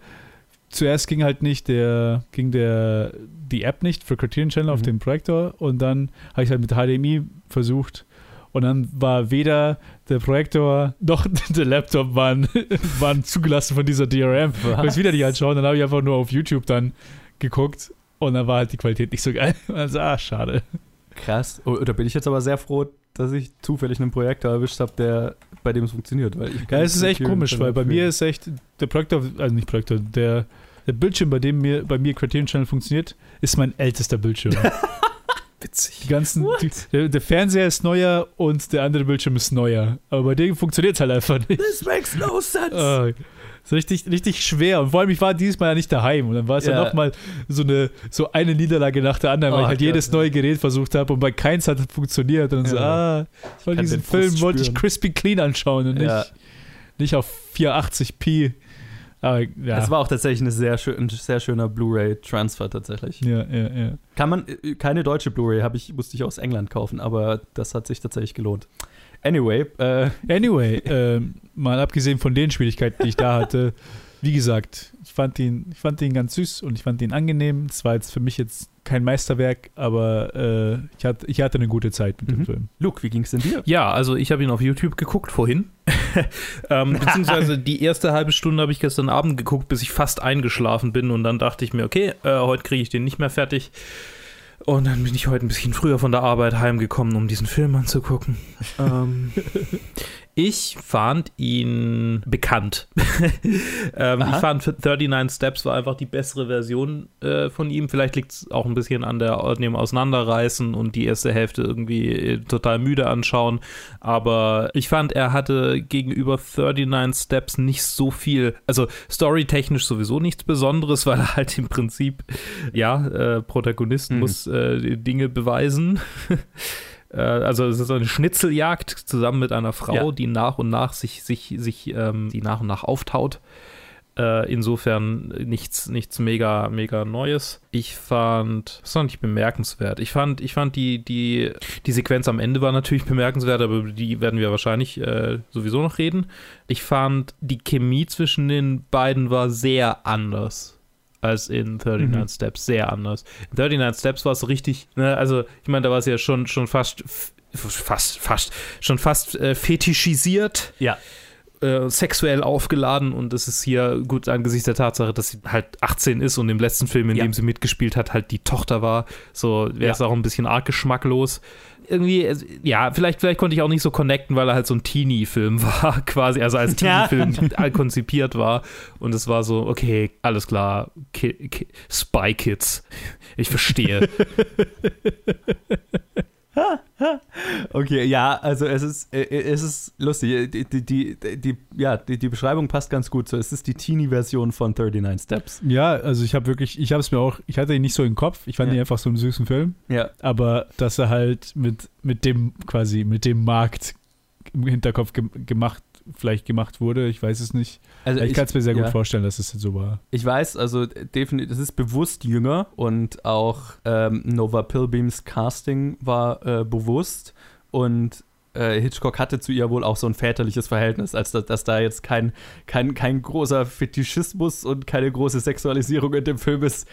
zuerst 0.69 1.07
ging 1.07 1.23
halt 1.23 1.43
nicht 1.43 1.67
der, 1.67 2.23
ging 2.31 2.51
der, 2.51 3.11
die 3.51 3.63
App 3.63 3.83
nicht 3.83 4.03
für 4.03 4.17
Criterion 4.17 4.49
Channel 4.49 4.69
auf 4.69 4.79
Mhm. 4.79 4.85
den 4.85 4.99
Projektor 4.99 5.53
und 5.59 5.79
dann 5.81 6.09
habe 6.33 6.43
ich 6.43 6.49
halt 6.49 6.61
mit 6.61 6.71
HDMI 6.71 7.21
versucht 7.49 8.05
und 8.53 8.63
dann 8.63 8.89
war 8.93 9.29
weder 9.29 9.77
der 10.09 10.19
Projektor 10.19 10.93
noch 10.99 11.25
der 11.49 11.65
Laptop 11.65 12.15
waren, 12.15 12.47
waren 12.99 13.23
zugelassen 13.23 13.75
von 13.75 13.85
dieser 13.85 14.07
DRM. 14.07 14.51
Ich 14.55 14.63
konnte 14.63 14.87
es 14.87 14.97
wieder 14.97 15.11
nicht 15.11 15.25
anschauen, 15.25 15.55
dann 15.55 15.65
habe 15.65 15.77
ich 15.77 15.83
einfach 15.83 16.01
nur 16.01 16.15
auf 16.15 16.31
YouTube 16.31 16.65
dann 16.65 16.93
geguckt 17.39 17.93
und 18.19 18.33
dann 18.33 18.47
war 18.47 18.57
halt 18.59 18.71
die 18.71 18.77
Qualität 18.77 19.11
nicht 19.11 19.21
so 19.21 19.31
geil. 19.33 19.53
Also, 19.73 19.99
ah, 19.99 20.17
schade. 20.17 20.63
Krass. 21.15 21.61
Da 21.65 21.93
bin 21.93 22.05
ich 22.07 22.13
jetzt 22.13 22.27
aber 22.27 22.41
sehr 22.41 22.57
froh, 22.57 22.85
dass 23.17 23.31
ich 23.31 23.51
zufällig 23.61 23.99
einen 23.99 24.11
Projektor 24.11 24.51
erwischt 24.51 24.79
habe, 24.79 24.93
der 24.97 25.35
bei 25.63 25.73
dem 25.73 25.83
es 25.83 25.91
funktioniert. 25.91 26.37
Weil 26.37 26.49
ich 26.49 26.69
Ja, 26.69 26.81
es 26.81 26.95
ist 26.95 27.03
echt 27.03 27.23
komisch, 27.23 27.59
weil 27.59 27.73
bei 27.73 27.83
mir 27.83 28.07
ist 28.07 28.21
echt 28.21 28.49
der 28.79 28.87
Projektor, 28.87 29.23
also 29.37 29.53
nicht 29.53 29.67
Projektor, 29.67 29.97
der, 29.99 30.45
der 30.85 30.93
Bildschirm, 30.93 31.29
bei 31.29 31.39
dem 31.39 31.59
mir, 31.59 31.83
bei 31.83 31.97
mir 31.97 32.13
Criterion 32.13 32.45
Channel 32.45 32.65
funktioniert, 32.65 33.15
ist 33.41 33.57
mein 33.57 33.77
ältester 33.77 34.17
Bildschirm. 34.17 34.55
Die 35.59 35.63
Witzig. 35.63 36.07
ganzen, 36.07 36.45
die, 36.61 36.69
der, 36.91 37.09
der 37.09 37.19
Fernseher 37.19 37.65
ist 37.65 37.83
neuer 37.83 38.27
und 38.37 38.71
der 38.73 38.83
andere 38.83 39.05
Bildschirm 39.05 39.35
ist 39.35 39.51
neuer. 39.51 39.97
Aber 40.11 40.23
bei 40.23 40.35
dem 40.35 40.55
funktioniert 40.55 40.95
es 40.95 40.99
halt 40.99 41.09
einfach 41.09 41.39
nicht. 41.49 41.59
This 41.59 41.83
makes 41.83 42.15
no 42.15 42.39
sense. 42.39 42.75
Ah, 42.75 43.09
ist 43.67 43.73
richtig, 43.73 44.11
richtig 44.11 44.43
schwer. 44.45 44.81
Und 44.81 44.89
vor 44.89 45.01
allem, 45.01 45.09
ich 45.09 45.21
war 45.21 45.33
dieses 45.33 45.59
Mal 45.59 45.67
ja 45.69 45.75
nicht 45.75 45.91
daheim. 45.91 46.29
Und 46.29 46.35
dann 46.35 46.47
war 46.47 46.57
es 46.57 46.65
ja, 46.65 46.73
Ja. 46.73 46.83
nochmal 46.85 47.11
so 47.47 47.63
eine, 47.63 47.89
so 48.09 48.31
eine 48.31 48.55
Niederlage 48.55 49.01
nach 49.01 49.19
der 49.19 49.31
anderen, 49.31 49.53
weil 49.53 49.59
Oh 49.59 49.63
ich 49.63 49.67
halt 49.67 49.79
Gott, 49.79 49.85
jedes 49.85 50.07
ja. 50.07 50.13
neue 50.13 50.31
Gerät 50.31 50.57
versucht 50.57 50.95
habe 50.95 51.13
und 51.13 51.19
bei 51.19 51.31
keins 51.31 51.67
hat 51.67 51.79
es 51.79 51.85
funktioniert. 51.93 52.51
Und 52.53 52.63
dann 52.63 52.65
so, 52.65 52.75
Ja. 52.77 53.19
ah, 53.21 53.25
ich 53.59 53.67
wollte 53.67 53.81
diesen 53.81 54.01
Film 54.01 54.41
wollte 54.41 54.59
ich 54.61 54.67
spüren. 54.67 54.79
crispy 54.81 55.11
clean 55.11 55.39
anschauen 55.39 55.87
und 55.87 55.95
nicht, 55.99 56.33
nicht 56.97 57.15
auf 57.15 57.29
480p. 57.55 58.53
Aber 59.19 59.41
ja. 59.41 59.79
Es 59.79 59.89
war 59.89 59.99
auch 59.99 60.07
tatsächlich 60.07 60.41
eine 60.41 60.51
sehr 60.51 60.77
schön, 60.77 60.95
ein 60.97 61.09
sehr 61.09 61.39
schöner 61.39 61.67
Blu-ray-Transfer 61.67 62.69
tatsächlich. 62.69 63.19
ja, 63.21 63.43
ja, 63.45 63.67
ja. 63.69 63.91
Kann 64.15 64.29
man, 64.29 64.45
äh, 64.47 64.75
keine 64.75 65.03
deutsche 65.03 65.31
Blu-ray 65.31 65.61
habe 65.61 65.75
ich, 65.75 65.91
musste 65.93 66.15
ich 66.15 66.23
aus 66.23 66.37
England 66.37 66.69
kaufen, 66.69 66.99
aber 66.99 67.41
das 67.55 67.73
hat 67.73 67.87
sich 67.87 67.99
tatsächlich 67.99 68.35
gelohnt. 68.35 68.67
Anyway, 69.23 69.65
äh, 69.79 70.11
Anyway, 70.29 70.81
ähm, 70.85 71.33
mal 71.57 71.79
abgesehen 71.79 72.17
von 72.19 72.33
den 72.33 72.51
Schwierigkeiten, 72.51 73.03
die 73.03 73.09
ich 73.09 73.15
da 73.17 73.35
hatte, 73.39 73.73
wie 74.21 74.33
gesagt, 74.33 74.93
ich 75.03 75.13
fand 75.13 75.37
ihn, 75.39 75.67
ich 75.71 75.79
fand 75.79 76.01
ihn 76.01 76.13
ganz 76.13 76.33
süß 76.35 76.61
und 76.63 76.75
ich 76.77 76.83
fand 76.83 77.01
ihn 77.01 77.11
angenehm. 77.13 77.67
Es 77.69 77.85
war 77.85 77.93
jetzt 77.93 78.11
für 78.11 78.19
mich 78.19 78.37
jetzt 78.37 78.69
kein 78.83 79.03
Meisterwerk, 79.03 79.69
aber 79.75 80.33
äh, 80.33 80.79
ich, 80.97 81.05
hatte, 81.05 81.27
ich 81.27 81.41
hatte 81.41 81.57
eine 81.57 81.67
gute 81.67 81.91
Zeit 81.91 82.21
mit 82.21 82.31
Mhm. 82.31 82.35
dem 82.37 82.45
Film. 82.45 82.69
Luke, 82.79 83.03
wie 83.03 83.09
ging 83.09 83.23
es 83.23 83.31
denn 83.31 83.41
dir? 83.41 83.61
Ja, 83.65 83.91
also 83.91 84.15
ich 84.15 84.31
habe 84.31 84.43
ihn 84.43 84.49
auf 84.49 84.61
YouTube 84.61 84.95
geguckt 84.97 85.31
vorhin. 85.31 85.65
ähm, 86.69 86.93
beziehungsweise 86.93 87.57
die 87.59 87.83
erste 87.83 88.11
halbe 88.13 88.31
Stunde 88.31 88.61
habe 88.61 88.71
ich 88.71 88.79
gestern 88.79 89.09
Abend 89.09 89.37
geguckt, 89.37 89.67
bis 89.67 89.81
ich 89.81 89.91
fast 89.91 90.21
eingeschlafen 90.23 90.93
bin. 90.93 91.11
Und 91.11 91.23
dann 91.23 91.37
dachte 91.37 91.65
ich 91.65 91.73
mir, 91.73 91.83
okay, 91.83 92.13
äh, 92.23 92.39
heute 92.39 92.63
kriege 92.63 92.81
ich 92.81 92.89
den 92.89 93.03
nicht 93.03 93.19
mehr 93.19 93.29
fertig. 93.29 93.71
Und 94.65 94.85
dann 94.87 95.03
bin 95.03 95.13
ich 95.13 95.27
heute 95.27 95.45
ein 95.45 95.49
bisschen 95.49 95.73
früher 95.73 95.99
von 95.99 96.11
der 96.11 96.23
Arbeit 96.23 96.57
heimgekommen, 96.57 97.15
um 97.15 97.27
diesen 97.27 97.45
Film 97.45 97.75
anzugucken. 97.75 98.37
ähm, 98.79 99.31
ich 100.39 100.77
fand 100.79 101.31
ihn 101.37 102.21
bekannt. 102.27 102.87
ähm, 103.95 104.21
ich 104.21 104.35
fand 104.35 104.85
39 104.85 105.35
Steps 105.35 105.65
war 105.65 105.73
einfach 105.75 105.95
die 105.95 106.05
bessere 106.05 106.45
Version 106.45 107.09
äh, 107.21 107.49
von 107.49 107.71
ihm. 107.71 107.89
Vielleicht 107.89 108.15
liegt 108.15 108.31
es 108.31 108.51
auch 108.51 108.67
ein 108.67 108.75
bisschen 108.75 109.03
an, 109.03 109.17
der, 109.17 109.43
an 109.43 109.55
dem 109.55 109.75
Auseinanderreißen 109.75 110.75
und 110.75 110.95
die 110.95 111.05
erste 111.05 111.33
Hälfte 111.33 111.63
irgendwie 111.63 112.11
äh, 112.11 112.37
total 112.41 112.77
müde 112.77 113.07
anschauen. 113.07 113.61
Aber 113.99 114.69
ich 114.75 114.89
fand, 114.89 115.11
er 115.11 115.33
hatte 115.33 115.81
gegenüber 115.81 116.37
39 116.37 117.23
Steps 117.23 117.57
nicht 117.57 117.81
so 117.81 118.11
viel, 118.11 118.53
also 118.67 118.87
storytechnisch 119.09 119.85
sowieso 119.85 120.19
nichts 120.19 120.43
Besonderes, 120.43 121.05
weil 121.07 121.17
er 121.17 121.35
halt 121.35 121.57
im 121.57 121.67
Prinzip, 121.67 122.23
ja, 122.73 123.07
äh, 123.07 123.41
Protagonist 123.41 124.11
Mhm. 124.11 124.19
muss 124.19 124.45
äh, 124.45 124.79
die 124.79 124.97
Dinge 124.97 125.29
beweisen. 125.29 125.99
Äh, 127.11 127.21
Also 127.21 127.65
es 127.67 127.79
ist 127.79 127.91
eine 127.91 128.05
Schnitzeljagd 128.05 128.89
zusammen 128.89 129.39
mit 129.39 129.51
einer 129.51 129.73
Frau, 129.73 129.93
Ja. 129.93 130.11
die 130.11 130.27
nach 130.27 130.57
und 130.57 130.69
nach 130.69 130.93
sich, 130.93 131.23
sich, 131.23 131.53
sich, 131.57 131.93
ähm, 131.95 132.29
die 132.29 132.41
nach 132.41 132.61
und 132.61 132.67
nach 132.67 132.83
auftaut. 132.83 133.39
Äh, 134.17 134.51
insofern 134.51 135.27
nichts, 135.45 135.89
nichts 135.89 136.17
mega, 136.17 136.69
mega 136.69 137.05
Neues. 137.05 137.61
Ich 137.69 137.95
fand, 137.95 138.79
das 138.81 138.93
fand 138.93 139.11
ich 139.11 139.19
bemerkenswert. 139.19 139.99
Ich 139.99 140.11
fand, 140.11 140.41
ich 140.41 140.55
fand 140.55 140.75
die, 140.75 141.05
die, 141.05 141.51
die 141.85 141.91
Sequenz 141.91 142.27
am 142.27 142.39
Ende 142.39 142.59
war 142.61 142.71
natürlich 142.71 143.05
bemerkenswert, 143.05 143.61
aber 143.61 143.83
die 143.83 144.19
werden 144.19 144.39
wir 144.39 144.49
wahrscheinlich 144.49 144.99
äh, 144.99 145.37
sowieso 145.51 145.83
noch 145.83 145.99
reden. 145.99 146.25
Ich 146.67 146.81
fand, 146.81 147.35
die 147.41 147.59
Chemie 147.59 148.07
zwischen 148.07 148.47
den 148.47 148.85
beiden 148.89 149.29
war 149.29 149.51
sehr 149.51 150.07
anders 150.07 150.76
als 151.21 151.49
in 151.49 151.77
39 151.77 152.09
Mhm. 152.23 152.27
Steps, 152.27 152.65
sehr 152.65 152.91
anders. 152.91 153.23
In 153.51 153.57
39 153.57 153.99
Steps 153.99 154.25
war 154.25 154.31
es 154.33 154.47
richtig, 154.47 154.87
ne, 154.95 155.17
also 155.17 155.43
ich 155.63 155.67
meine, 155.69 155.83
da 155.83 155.89
war 155.91 155.97
es 155.97 156.05
ja 156.05 156.17
schon, 156.17 156.47
schon 156.47 156.67
fast, 156.67 157.03
fast, 157.53 158.19
fast, 158.19 158.53
schon 158.81 158.97
fast 158.97 159.35
äh, 159.35 159.55
fetischisiert 159.55 160.73
Ja. 160.79 160.97
äh, 161.61 161.89
sexuell 161.89 162.43
aufgeladen 162.43 163.13
und 163.13 163.33
das 163.33 163.47
ist 163.47 163.63
hier 163.63 164.03
gut 164.07 164.29
angesichts 164.29 164.65
der 164.65 164.75
Tatsache, 164.75 165.11
dass 165.13 165.29
sie 165.29 165.39
halt 165.47 165.81
18 165.81 166.21
ist 166.21 166.37
und 166.37 166.49
im 166.49 166.59
letzten 166.59 166.85
Film, 166.87 167.09
in 167.09 167.15
Ja. 167.17 167.23
dem 167.23 167.33
sie 167.33 167.41
mitgespielt 167.41 167.95
hat, 167.95 168.13
halt 168.13 168.29
die 168.29 168.39
Tochter 168.39 168.83
war. 168.83 169.05
So 169.33 169.69
wäre 169.73 169.91
es 169.91 169.99
Ja. 169.99 170.05
auch 170.05 170.11
ein 170.13 170.21
bisschen 170.21 170.45
arg 170.45 170.65
geschmacklos. 170.65 171.41
Irgendwie, 171.87 172.25
äh, 172.25 172.35
ja, 172.63 172.91
vielleicht, 172.91 173.19
vielleicht 173.19 173.39
konnte 173.39 173.55
ich 173.55 173.61
auch 173.61 173.69
nicht 173.69 173.81
so 173.81 173.91
connecten, 173.91 174.35
weil 174.35 174.49
er 174.49 174.55
halt 174.55 174.67
so 174.67 174.75
ein 174.75 174.83
Teenie-Film 174.83 175.61
war, 175.63 176.01
quasi, 176.05 176.41
also 176.41 176.57
als 176.57 176.79
Ja. 176.87 177.07
Teenie-Film 177.07 177.73
konzipiert 177.73 178.35
war. 178.35 178.61
Und 178.99 179.13
es 179.15 179.27
war 179.27 179.43
so, 179.43 179.67
okay, 179.67 180.11
alles 180.21 180.47
klar, 180.47 180.91
Ki 181.13 181.33
Ki 181.49 181.67
Spy 181.89 182.33
Kids. 182.33 182.83
Ich 183.37 183.49
verstehe. 183.49 184.09
Okay, 187.73 188.03
ja, 188.05 188.35
also 188.41 188.65
es 188.65 188.81
ist, 188.83 189.13
äh, 189.13 189.23
es 189.29 189.61
ist 189.63 189.93
lustig. 189.97 190.51
Die, 190.51 190.65
die, 190.65 190.85
die, 190.85 191.17
die, 191.37 191.57
ja, 191.75 191.97
die, 191.97 192.17
die 192.17 192.29
Beschreibung 192.29 192.67
passt 192.67 192.89
ganz 192.89 193.09
gut. 193.09 193.29
So, 193.29 193.37
es 193.37 193.51
ist 193.53 193.67
die 193.67 193.73
Teenie-Version 193.73 194.51
von 194.51 194.73
39 194.77 195.21
Steps. 195.23 195.61
Ja, 195.67 195.91
also 195.93 196.23
ich 196.23 196.33
habe 196.35 196.47
wirklich, 196.47 196.79
ich 196.79 196.91
habe 196.91 196.99
es 197.01 197.11
mir 197.11 197.19
auch, 197.19 197.39
ich 197.45 197.57
hatte 197.57 197.73
ihn 197.73 197.81
nicht 197.81 197.93
so 197.93 198.03
im 198.03 198.15
Kopf, 198.15 198.47
ich 198.47 198.55
fand 198.57 198.69
Ja. 198.69 198.75
ihn 198.75 198.79
einfach 198.81 198.97
so 198.97 199.09
einen 199.09 199.17
süßen 199.17 199.45
Film, 199.45 199.75
Ja. 199.89 200.09
aber 200.21 200.67
dass 200.77 200.97
er 200.99 201.09
halt 201.09 201.55
mit, 201.55 201.89
mit 202.03 202.25
dem, 202.25 202.53
quasi, 202.65 203.03
mit 203.03 203.25
dem 203.25 203.43
Markt 203.43 203.93
im 204.53 204.65
Hinterkopf 204.65 205.13
ge 205.13 205.25
gemacht, 205.45 205.83
vielleicht 206.15 206.45
gemacht 206.45 206.81
wurde, 206.81 207.07
ich 207.07 207.21
weiß 207.21 207.39
es 207.39 207.53
nicht. 207.53 207.79
Also 208.05 208.21
ich 208.21 208.33
kann 208.33 208.45
es 208.45 208.53
mir 208.53 208.61
sehr 208.61 208.75
ja. 208.75 208.83
gut 208.83 208.91
vorstellen, 208.91 209.23
dass 209.23 209.39
es 209.39 209.49
so 209.49 209.73
war. 209.73 209.99
Ich 210.11 210.23
weiß, 210.23 210.57
also 210.57 210.85
definitiv, 210.85 211.49
das 211.49 211.59
ist 211.59 211.73
bewusst 211.73 212.23
jünger 212.23 212.67
und 212.75 213.25
auch 213.25 213.73
ähm, 213.85 214.21
Nova 214.25 214.63
Pilbeams 214.63 215.23
Casting 215.23 215.97
war 216.01 216.45
äh, 216.45 216.63
bewusst 216.63 217.33
und 217.71 218.23
äh, 218.53 218.81
Hitchcock 218.81 219.19
hatte 219.19 219.39
zu 219.39 219.51
ihr 219.51 219.69
wohl 219.69 219.83
auch 219.83 219.97
so 219.97 220.07
ein 220.07 220.13
väterliches 220.13 220.67
Verhältnis, 220.67 221.15
als 221.15 221.31
dass, 221.31 221.45
dass 221.45 221.63
da 221.63 221.79
jetzt 221.79 222.03
kein, 222.03 222.33
kein, 222.65 222.93
kein 222.93 223.21
großer 223.21 223.65
Fetischismus 223.65 224.65
und 224.65 224.87
keine 224.87 225.11
große 225.11 225.39
Sexualisierung 225.39 226.13
in 226.13 226.23
dem 226.23 226.37
Film 226.37 226.63
ist, 226.63 226.87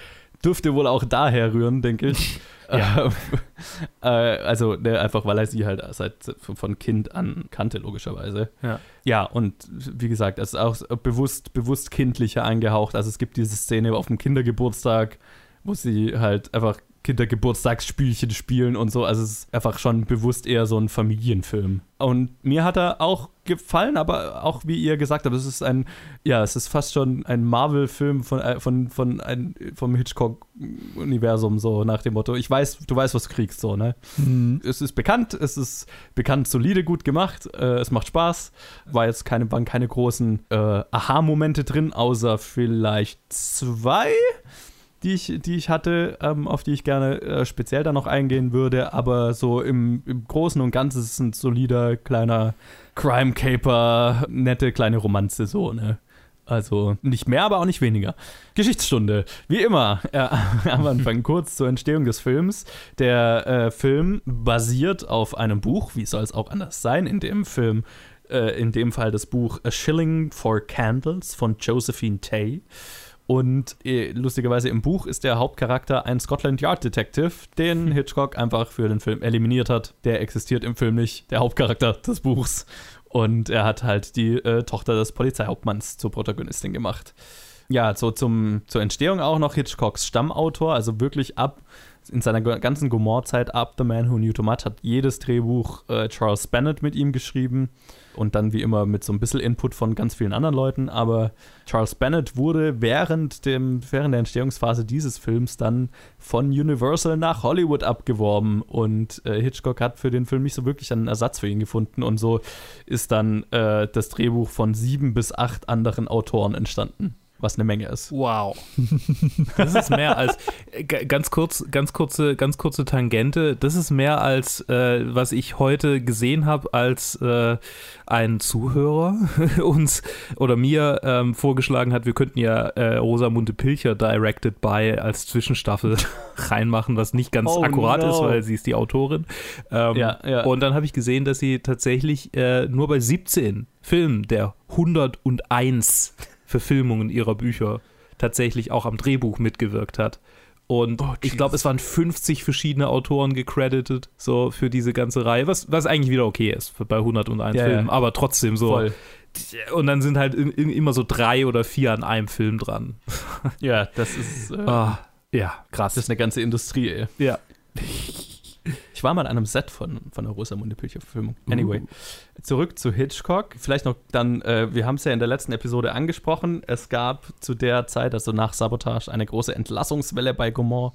dürfte 0.45 0.75
wohl 0.75 0.87
auch 0.87 1.05
daher 1.05 1.55
rühren, 1.55 1.83
denke 1.83 2.09
ich. 2.09 2.41
Ja. 2.71 3.11
äh, 4.03 4.39
also 4.43 4.75
ne, 4.75 5.01
einfach, 5.01 5.25
weil 5.25 5.39
er 5.39 5.47
sie 5.47 5.67
halt 5.67 5.83
seit 5.95 6.35
von 6.39 6.79
Kind 6.79 7.15
an 7.15 7.45
kannte, 7.51 7.79
logischerweise. 7.79 8.51
Ja. 8.63 8.81
Ja, 9.05 9.25
und 9.25 9.55
wie 9.71 10.09
gesagt, 10.09 10.39
es 10.39 10.55
ist 10.55 10.59
auch 10.59 10.77
bewusst, 11.03 11.53
bewusst 11.53 11.91
kindlicher 11.91 12.45
angehaucht. 12.45 12.95
Also 12.95 13.09
es 13.09 13.19
gibt 13.19 13.37
diese 13.37 13.57
Szene 13.57 13.95
auf 13.95 14.07
dem 14.07 14.19
Kindergeburtstag, 14.19 15.19
wo 15.63 15.75
sie 15.75 16.19
halt 16.19 16.55
einfach 16.55 16.79
Kindergeburtstagsspielchen 17.05 18.31
spielen 18.31 18.77
und 18.77 18.91
so. 18.91 19.05
Also 19.05 19.23
es 19.23 19.31
ist 19.31 19.55
einfach 19.55 19.79
schon 19.79 20.07
bewusst 20.07 20.47
eher 20.47 20.65
so 20.65 20.79
ein 20.79 20.89
Familienfilm. 20.89 21.83
Und 21.99 22.43
mir 22.43 22.65
hat 22.65 22.79
er 22.79 23.01
auch 23.01 23.29
gefallen, 23.45 23.99
aber 23.99 24.43
auch 24.43 24.63
wie 24.65 24.77
ihr 24.77 24.97
gesagt 24.97 25.27
habt, 25.27 25.37
es 25.37 25.45
ist 25.45 25.63
ein, 25.63 25.85
ja, 26.25 26.43
es 26.43 26.57
ist 26.57 26.69
fast 26.69 26.95
schon 26.95 27.25
ein 27.27 27.45
Marvel-Film 27.45 28.25
von, 28.25 28.41
äh, 28.41 28.59
von, 28.59 28.89
von 28.89 29.21
ein, 29.21 29.55
vom 29.75 29.95
Hitchcock-Universum, 29.95 31.59
so 31.59 31.85
nach 31.85 32.03
dem 32.03 32.15
Motto, 32.15 32.35
ich 32.35 32.49
weiß, 32.49 32.79
du 32.87 32.97
weißt, 32.97 33.15
was 33.15 33.29
du 33.29 33.35
kriegst, 33.35 33.61
so, 33.61 33.77
ne? 33.77 33.95
Mhm. 34.17 34.63
Es 34.65 34.81
ist 34.81 34.93
bekannt, 34.93 35.35
es 35.35 35.59
ist 35.59 35.87
bekannt, 36.15 36.49
solide, 36.49 36.85
gut 36.85 37.05
gemacht, 37.05 37.49
äh, 37.55 37.77
es 37.77 37.91
macht 37.91 38.09
Spaß, 38.09 38.53
war 38.87 39.07
jetzt 39.07 39.27
keine, 39.27 39.51
waren 39.53 39.67
keine 39.67 39.87
großen 39.87 40.41
äh, 40.49 40.57
Aha-Momente 40.91 41.65
drin, 41.65 41.93
außer 41.93 42.39
vielleicht 42.39 43.21
zwei 43.29 44.11
die 45.05 45.13
ich, 45.13 45.33
die 45.45 45.57
ich 45.57 45.69
hatte, 45.69 46.19
ähm, 46.23 46.49
auf 46.49 46.63
die 46.63 46.73
ich 46.73 46.83
gerne 46.83 47.21
äh, 47.21 47.45
speziell 47.45 47.83
da 47.83 47.93
noch 47.93 48.07
eingehen 48.07 48.53
würde. 48.53 48.95
Aber 48.95 49.35
so 49.35 49.61
im, 49.61 50.03
im 50.07 50.25
Großen 50.25 50.61
und 50.61 50.71
Ganzen 50.71 51.01
ist 51.01 51.13
es 51.13 51.19
ein 51.19 51.33
solider 51.35 51.97
kleiner 51.97 52.55
Crime 52.95 53.33
Caper, 53.33 54.25
nette 54.29 54.73
kleine 54.73 54.97
Romanze 54.97 55.47
so, 55.47 55.73
ne? 55.73 55.99
Also 56.47 56.99
nicht 57.01 57.27
mehr, 57.27 57.43
aber 57.43 57.59
auch 57.59 57.65
nicht 57.65 57.81
weniger. 57.81 58.15
Geschichtsstunde, 58.55 59.25
wie 59.49 59.63
immer. 59.63 60.01
Äh, 60.13 60.29
am 60.71 60.87
Anfang 60.87 61.23
kurz 61.23 61.57
zur 61.57 61.69
Entstehung 61.69 62.05
des 62.05 62.21
Films. 62.21 62.65
Der 62.99 63.47
äh, 63.47 63.71
Film 63.71 64.23
basiert 64.25 65.09
auf 65.09 65.37
einem 65.37 65.61
Buch, 65.61 65.93
wie 65.95 66.07
soll 66.07 66.23
es 66.23 66.33
auch 66.33 66.51
anders 66.51 66.83
sein, 66.83 67.07
in 67.07 67.21
dem 67.21 67.45
Film, 67.45 67.85
äh, 68.29 68.59
in 68.61 68.73
dem 68.73 68.93
Fall 68.93 69.11
das 69.11 69.27
Buch 69.27 69.61
A 69.65 69.71
Shilling 69.71 70.33
for 70.33 70.61
Candles 70.61 71.35
von 71.35 71.57
Josephine 71.59 72.21
Tay. 72.21 72.63
Und 73.27 73.77
äh, 73.85 74.13
lustigerweise 74.13 74.69
im 74.69 74.83
Buch 74.83 75.07
ist 75.07 75.25
der 75.25 75.39
Hauptcharakter 75.39 76.05
ein 76.05 76.21
Scotland 76.21 76.61
Yard 76.61 76.85
Detective, 76.85 77.33
den. 77.57 77.91
Hitchcock 77.93 78.37
einfach 78.37 78.71
für 78.71 78.89
den 78.89 79.01
Film 79.01 79.23
eliminiert 79.23 79.71
hat. 79.71 79.95
Der 80.05 80.21
existiert 80.21 80.63
im 80.63 80.77
Film 80.77 80.97
nicht, 80.97 81.31
der 81.31 81.41
Hauptcharakter 81.41 81.95
des 81.95 82.21
Buchs. 82.21 82.67
Und 83.05 83.49
er 83.49 83.65
hat 83.65 83.83
halt 83.83 84.17
die 84.17 84.35
äh, 84.35 84.65
Tochter 84.65 84.95
des 84.97 85.13
Polizeihauptmanns 85.13 85.97
zur 85.97 86.11
Protagonistin 86.11 86.73
gemacht. 86.73 87.15
Ja, 87.69 87.95
so 87.95 88.11
zum, 88.11 88.63
zur 88.67 88.83
Entstehung 88.83 89.21
auch 89.21 89.39
noch 89.39 89.55
Hitchcocks 89.55 90.07
Stammautor, 90.07 90.75
also 90.75 91.01
wirklich 91.01 91.39
ab 91.39 91.63
in 92.11 92.21
seiner 92.21 92.41
ganzen 92.41 92.89
Gomorrah-Zeit 92.89 93.55
ab 93.55 93.75
The 93.79 93.85
Man 93.85 94.11
Who 94.11 94.17
Knew 94.17 94.33
Too 94.33 94.43
Much 94.43 94.65
hat 94.65 94.79
jedes 94.83 95.19
Drehbuch 95.19 95.85
äh, 95.89 96.09
Charles 96.09 96.47
Bennett 96.47 96.83
mit 96.83 96.95
ihm 96.95 97.13
geschrieben 97.13 97.71
und 98.17 98.35
dann 98.35 98.53
wie 98.53 98.63
immer 98.63 98.87
mit 98.87 99.05
so 99.05 99.13
ein 99.13 99.21
bisschen 99.21 99.41
Input 99.41 99.75
von 99.75 99.95
ganz 99.95 100.15
vielen 100.15 100.33
anderen 100.33 100.55
Leuten. 100.55 100.89
Aber 100.89 101.33
Charles 101.67 101.95
Bennett 101.95 102.37
wurde 102.37 102.81
während, 102.81 103.45
dem, 103.45 103.81
während 103.91 104.13
der 104.13 104.21
Entstehungsphase 104.21 104.85
dieses 104.85 105.19
Films 105.19 105.57
dann 105.57 105.91
von 106.19 106.47
Universal 106.47 107.17
nach 107.17 107.43
Hollywood 107.43 107.83
abgeworben. 107.83 108.63
Und 108.63 109.23
äh, 109.25 109.41
Hitchcock 109.41 109.81
hat 109.81 109.99
für 109.99 110.11
den 110.11 110.27
Film 110.27 110.43
nicht 110.43 110.55
so 110.55 110.65
wirklich 110.65 110.93
einen 110.93 111.09
Ersatz 111.09 111.41
für 111.41 111.49
ihn 111.49 111.61
gefunden. 111.61 112.03
Und 112.03 112.19
so 112.19 112.41
ist 112.87 113.13
dann 113.13 113.45
äh, 113.51 113.89
das 113.93 114.09
Drehbuch 114.09 114.49
von 114.49 114.75
sieben 114.75 115.15
bis 115.15 115.33
acht 115.33 115.69
anderen 115.69 116.09
Autoren 116.09 116.55
entstanden 116.55 117.17
was 117.45 117.55
eine 117.55 117.65
Menge 117.65 117.87
ist. 117.87 118.11
Wow. 118.11 118.57
Das 119.57 119.75
ist 119.75 119.91
mehr 119.91 120.17
als 120.17 120.37
ganz 121.09 121.31
kurz, 121.31 121.65
ganz 121.71 121.93
kurze, 121.93 122.35
ganz 122.35 122.59
kurze 122.59 122.85
Tangente. 122.85 123.55
Das 123.55 123.77
ist 123.77 123.91
mehr 123.91 124.21
als 124.21 124.61
äh, 124.69 125.05
was 125.15 125.33
ich 125.33 125.59
heute 125.59 126.01
gesehen 126.01 126.47
habe, 126.47 126.73
als 126.73 127.17
äh, 127.17 127.57
ein 128.07 128.41
Zuhörer 128.41 129.17
uns 129.63 130.03
oder 130.37 130.57
mir 130.57 131.01
ähm, 131.03 131.35
vorgeschlagen 131.35 131.93
hat, 131.93 132.07
wir 132.07 132.13
könnten 132.13 132.39
ja 132.39 132.67
äh, 132.69 132.97
Rosamunde 132.97 133.53
Pilcher 133.53 133.95
Directed 133.95 134.61
by 134.61 134.97
als 134.99 135.27
Zwischenstaffel 135.27 135.97
reinmachen, 136.37 136.97
was 136.97 137.15
nicht 137.15 137.33
ganz 137.33 137.51
oh, 137.51 137.63
akkurat 137.63 138.01
no. 138.01 138.11
ist, 138.11 138.21
weil 138.21 138.43
sie 138.43 138.55
ist 138.55 138.67
die 138.67 138.75
Autorin. 138.75 139.27
Ähm, 139.71 139.97
ja, 139.97 140.19
ja. 140.25 140.45
Und 140.45 140.61
dann 140.61 140.75
habe 140.75 140.85
ich 140.85 140.93
gesehen, 140.93 141.25
dass 141.25 141.39
sie 141.39 141.61
tatsächlich 141.61 142.35
äh, 142.35 142.67
nur 142.67 142.89
bei 142.89 143.01
17 143.01 143.67
Filmen 143.81 144.23
der 144.25 144.55
101 144.71 146.15
Verfilmungen 146.55 147.11
ihrer 147.11 147.35
Bücher 147.35 147.81
tatsächlich 148.17 148.71
auch 148.71 148.87
am 148.87 148.97
Drehbuch 148.97 149.41
mitgewirkt 149.41 149.99
hat. 149.99 150.21
Und 150.69 151.03
oh, 151.03 151.15
ich 151.21 151.37
glaube, 151.37 151.57
es 151.57 151.65
waren 151.65 151.81
50 151.81 152.45
verschiedene 152.45 152.87
Autoren 152.87 153.35
gecredited, 153.35 154.09
so 154.17 154.53
für 154.53 154.71
diese 154.71 154.93
ganze 154.93 155.25
Reihe, 155.25 155.49
was, 155.49 155.71
was 155.73 155.85
eigentlich 155.85 156.11
wieder 156.11 156.25
okay 156.25 156.53
ist 156.53 156.75
bei 156.89 156.99
101 156.99 157.57
ja, 157.57 157.65
Filmen, 157.65 157.87
ja. 157.89 157.93
aber 157.93 158.13
trotzdem 158.13 158.57
so. 158.57 158.69
Voll. 158.69 158.95
Und 159.75 159.89
dann 159.89 160.01
sind 160.01 160.17
halt 160.17 160.35
immer 160.35 160.93
so 160.93 161.05
drei 161.07 161.45
oder 161.45 161.65
vier 161.65 161.93
an 161.93 162.05
einem 162.05 162.29
Film 162.29 162.59
dran. 162.59 162.95
Ja, 163.61 163.89
das 163.97 164.17
ist. 164.17 164.53
Äh, 164.53 164.65
oh, 164.65 164.93
ja, 165.33 165.65
krass. 165.73 165.95
Das 165.95 166.05
ist 166.05 166.11
eine 166.11 166.17
ganze 166.17 166.41
Industrie, 166.41 166.89
ey. 166.89 167.07
Ja. 167.19 167.39
Ich 168.95 169.05
war 169.05 169.13
mal 169.13 169.23
an 169.23 169.37
einem 169.37 169.47
Set 169.47 169.71
von, 169.71 170.01
von 170.11 170.25
der 170.25 170.33
Rosamunde 170.33 170.75
Pilcher-Verfilmung. 170.75 171.37
Anyway, 171.51 171.81
uh. 171.81 171.87
zurück 172.43 172.79
zu 172.79 172.93
Hitchcock. 172.93 173.55
Vielleicht 173.59 173.85
noch 173.85 173.97
dann, 174.11 174.41
äh, 174.43 174.73
wir 174.75 174.87
haben 174.87 174.95
es 174.95 175.05
ja 175.05 175.13
in 175.13 175.19
der 175.19 175.29
letzten 175.29 175.53
Episode 175.53 175.93
angesprochen. 175.93 176.63
Es 176.67 176.89
gab 176.89 177.27
zu 177.41 177.55
der 177.55 177.87
Zeit, 177.87 178.15
also 178.15 178.33
nach 178.33 178.55
Sabotage, 178.55 179.13
eine 179.13 179.27
große 179.27 179.55
Entlassungswelle 179.55 180.33
bei 180.33 180.51
Gaumont. 180.51 180.95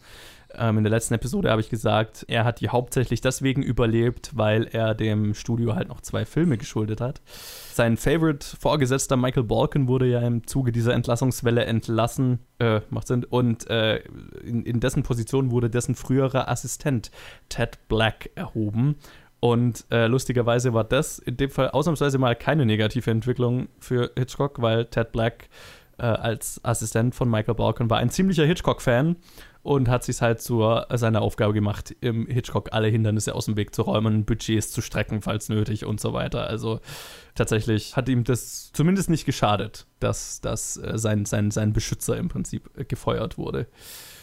Ähm, 0.55 0.79
in 0.79 0.83
der 0.83 0.91
letzten 0.91 1.13
Episode 1.13 1.51
habe 1.51 1.61
ich 1.61 1.69
gesagt, 1.69 2.25
er 2.27 2.43
hat 2.43 2.59
die 2.59 2.69
hauptsächlich 2.69 3.21
deswegen 3.21 3.61
überlebt, 3.61 4.31
weil 4.33 4.67
er 4.71 4.95
dem 4.95 5.33
Studio 5.35 5.75
halt 5.75 5.89
noch 5.89 6.01
zwei 6.01 6.25
Filme 6.25 6.57
geschuldet 6.57 7.01
hat. 7.01 7.21
Sein 7.71 7.97
Favorite-Vorgesetzter 7.97 9.15
Michael 9.15 9.43
Balkan 9.43 9.87
wurde 9.87 10.07
ja 10.07 10.21
im 10.21 10.47
Zuge 10.47 10.71
dieser 10.71 10.93
Entlassungswelle 10.93 11.65
entlassen, 11.65 12.39
äh, 12.59 12.81
macht 12.89 13.07
Sinn, 13.07 13.23
und 13.25 13.69
äh, 13.69 13.97
in, 14.43 14.63
in 14.63 14.79
dessen 14.79 15.03
Position 15.03 15.51
wurde 15.51 15.69
dessen 15.69 15.95
früherer 15.95 16.49
Assistent 16.49 17.11
Ted 17.49 17.77
Black 17.87 18.31
erhoben. 18.35 18.95
Und 19.39 19.85
äh, 19.91 20.07
lustigerweise 20.07 20.73
war 20.73 20.83
das 20.83 21.19
in 21.19 21.37
dem 21.37 21.49
Fall 21.49 21.69
ausnahmsweise 21.69 22.17
mal 22.17 22.35
keine 22.35 22.65
negative 22.65 23.09
Entwicklung 23.09 23.69
für 23.79 24.11
Hitchcock, 24.17 24.61
weil 24.61 24.85
Ted 24.85 25.11
Black 25.11 25.47
äh, 25.97 26.03
als 26.03 26.59
Assistent 26.63 27.15
von 27.15 27.29
Michael 27.29 27.55
Balkan 27.55 27.89
war 27.89 27.99
ein 27.99 28.09
ziemlicher 28.09 28.45
Hitchcock-Fan 28.45 29.15
und 29.61 29.89
hat 29.89 30.03
sich 30.03 30.21
halt 30.21 30.41
zu 30.41 30.63
seiner 30.93 31.21
Aufgabe 31.21 31.53
gemacht, 31.53 31.95
im 31.99 32.27
Hitchcock 32.27 32.69
alle 32.71 32.87
Hindernisse 32.87 33.35
aus 33.35 33.45
dem 33.45 33.57
Weg 33.57 33.75
zu 33.75 33.81
räumen, 33.81 34.23
Budgets 34.23 34.71
zu 34.71 34.81
strecken, 34.81 35.21
falls 35.21 35.49
nötig 35.49 35.85
und 35.85 35.99
so 35.99 36.13
weiter. 36.13 36.47
Also 36.47 36.79
tatsächlich 37.35 37.95
hat 37.95 38.07
ihm 38.07 38.23
das 38.23 38.71
zumindest 38.71 39.09
nicht 39.09 39.25
geschadet, 39.25 39.85
dass, 39.99 40.39
dass 40.41 40.77
äh, 40.77 40.97
sein, 40.97 41.25
sein, 41.25 41.51
sein 41.51 41.73
Beschützer 41.73 42.17
im 42.17 42.29
Prinzip 42.29 42.69
äh, 42.77 42.85
gefeuert 42.85 43.37
wurde. 43.37 43.67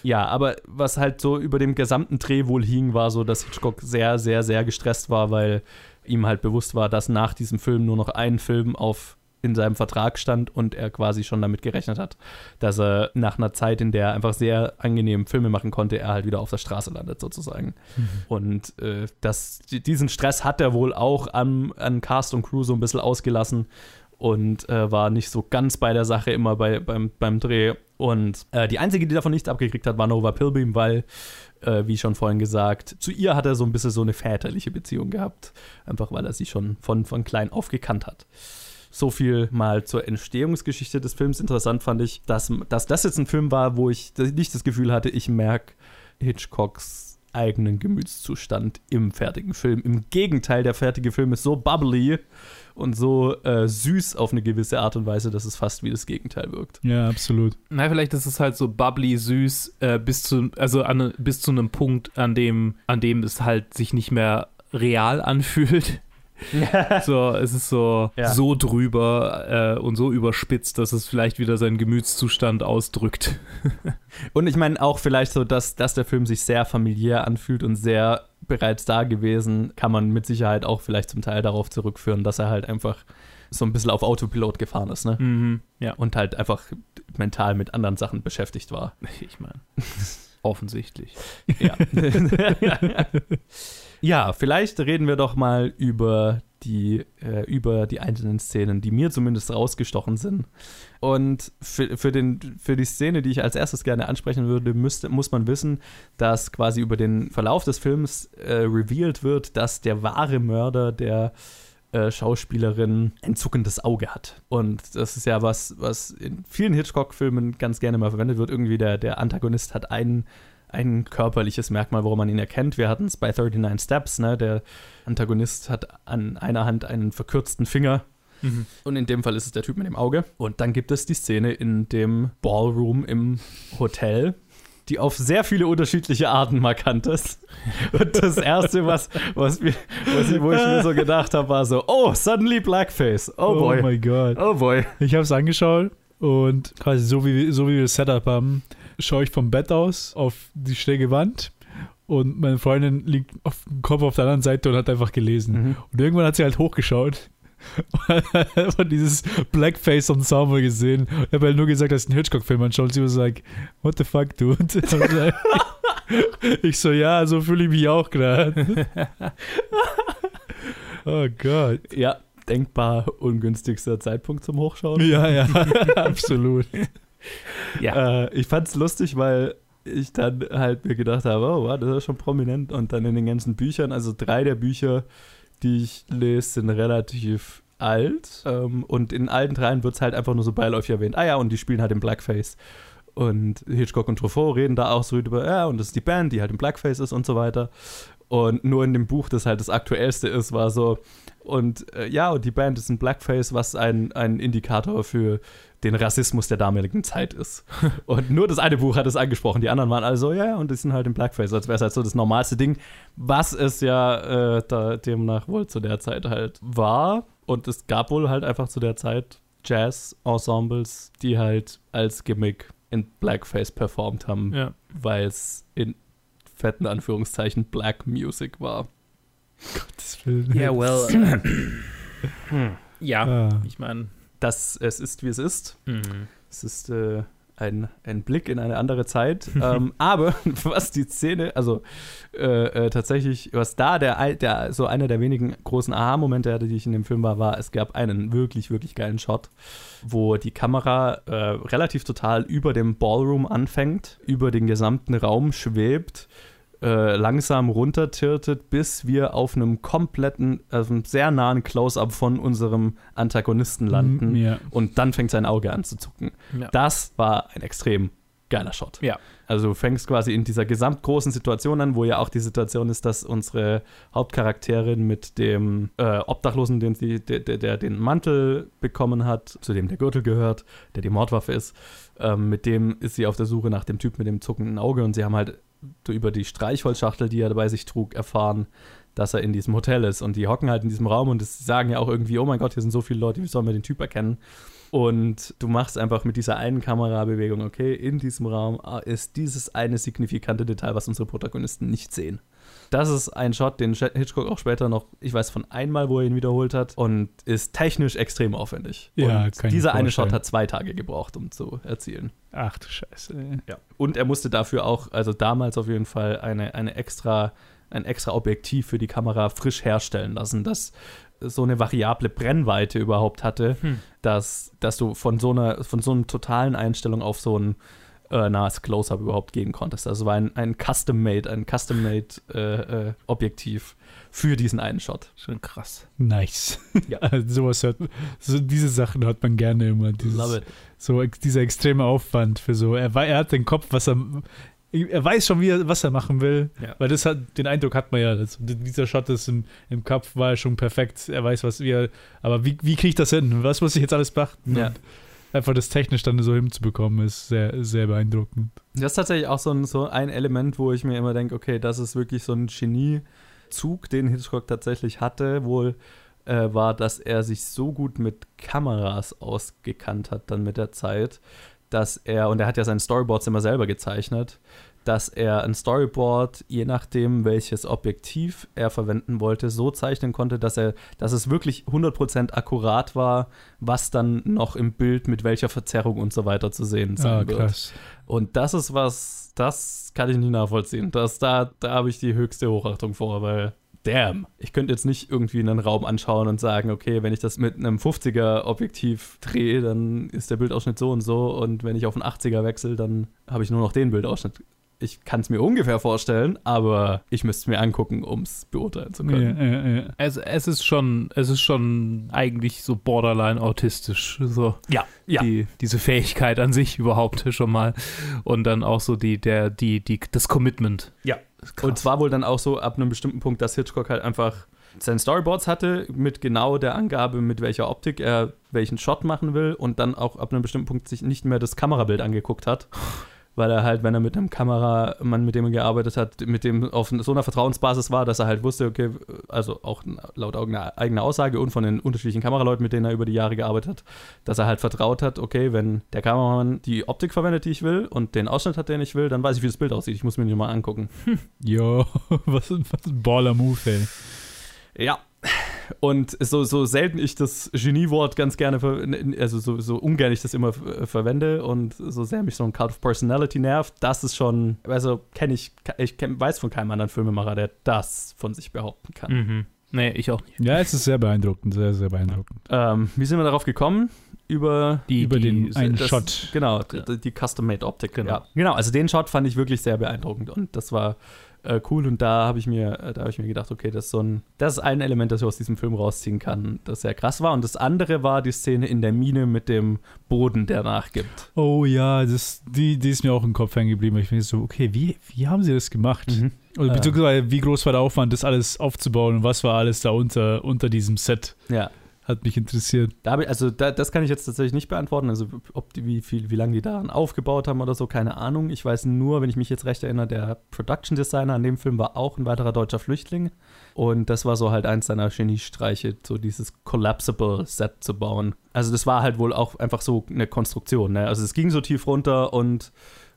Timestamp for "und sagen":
291.29-291.91, 396.49-396.91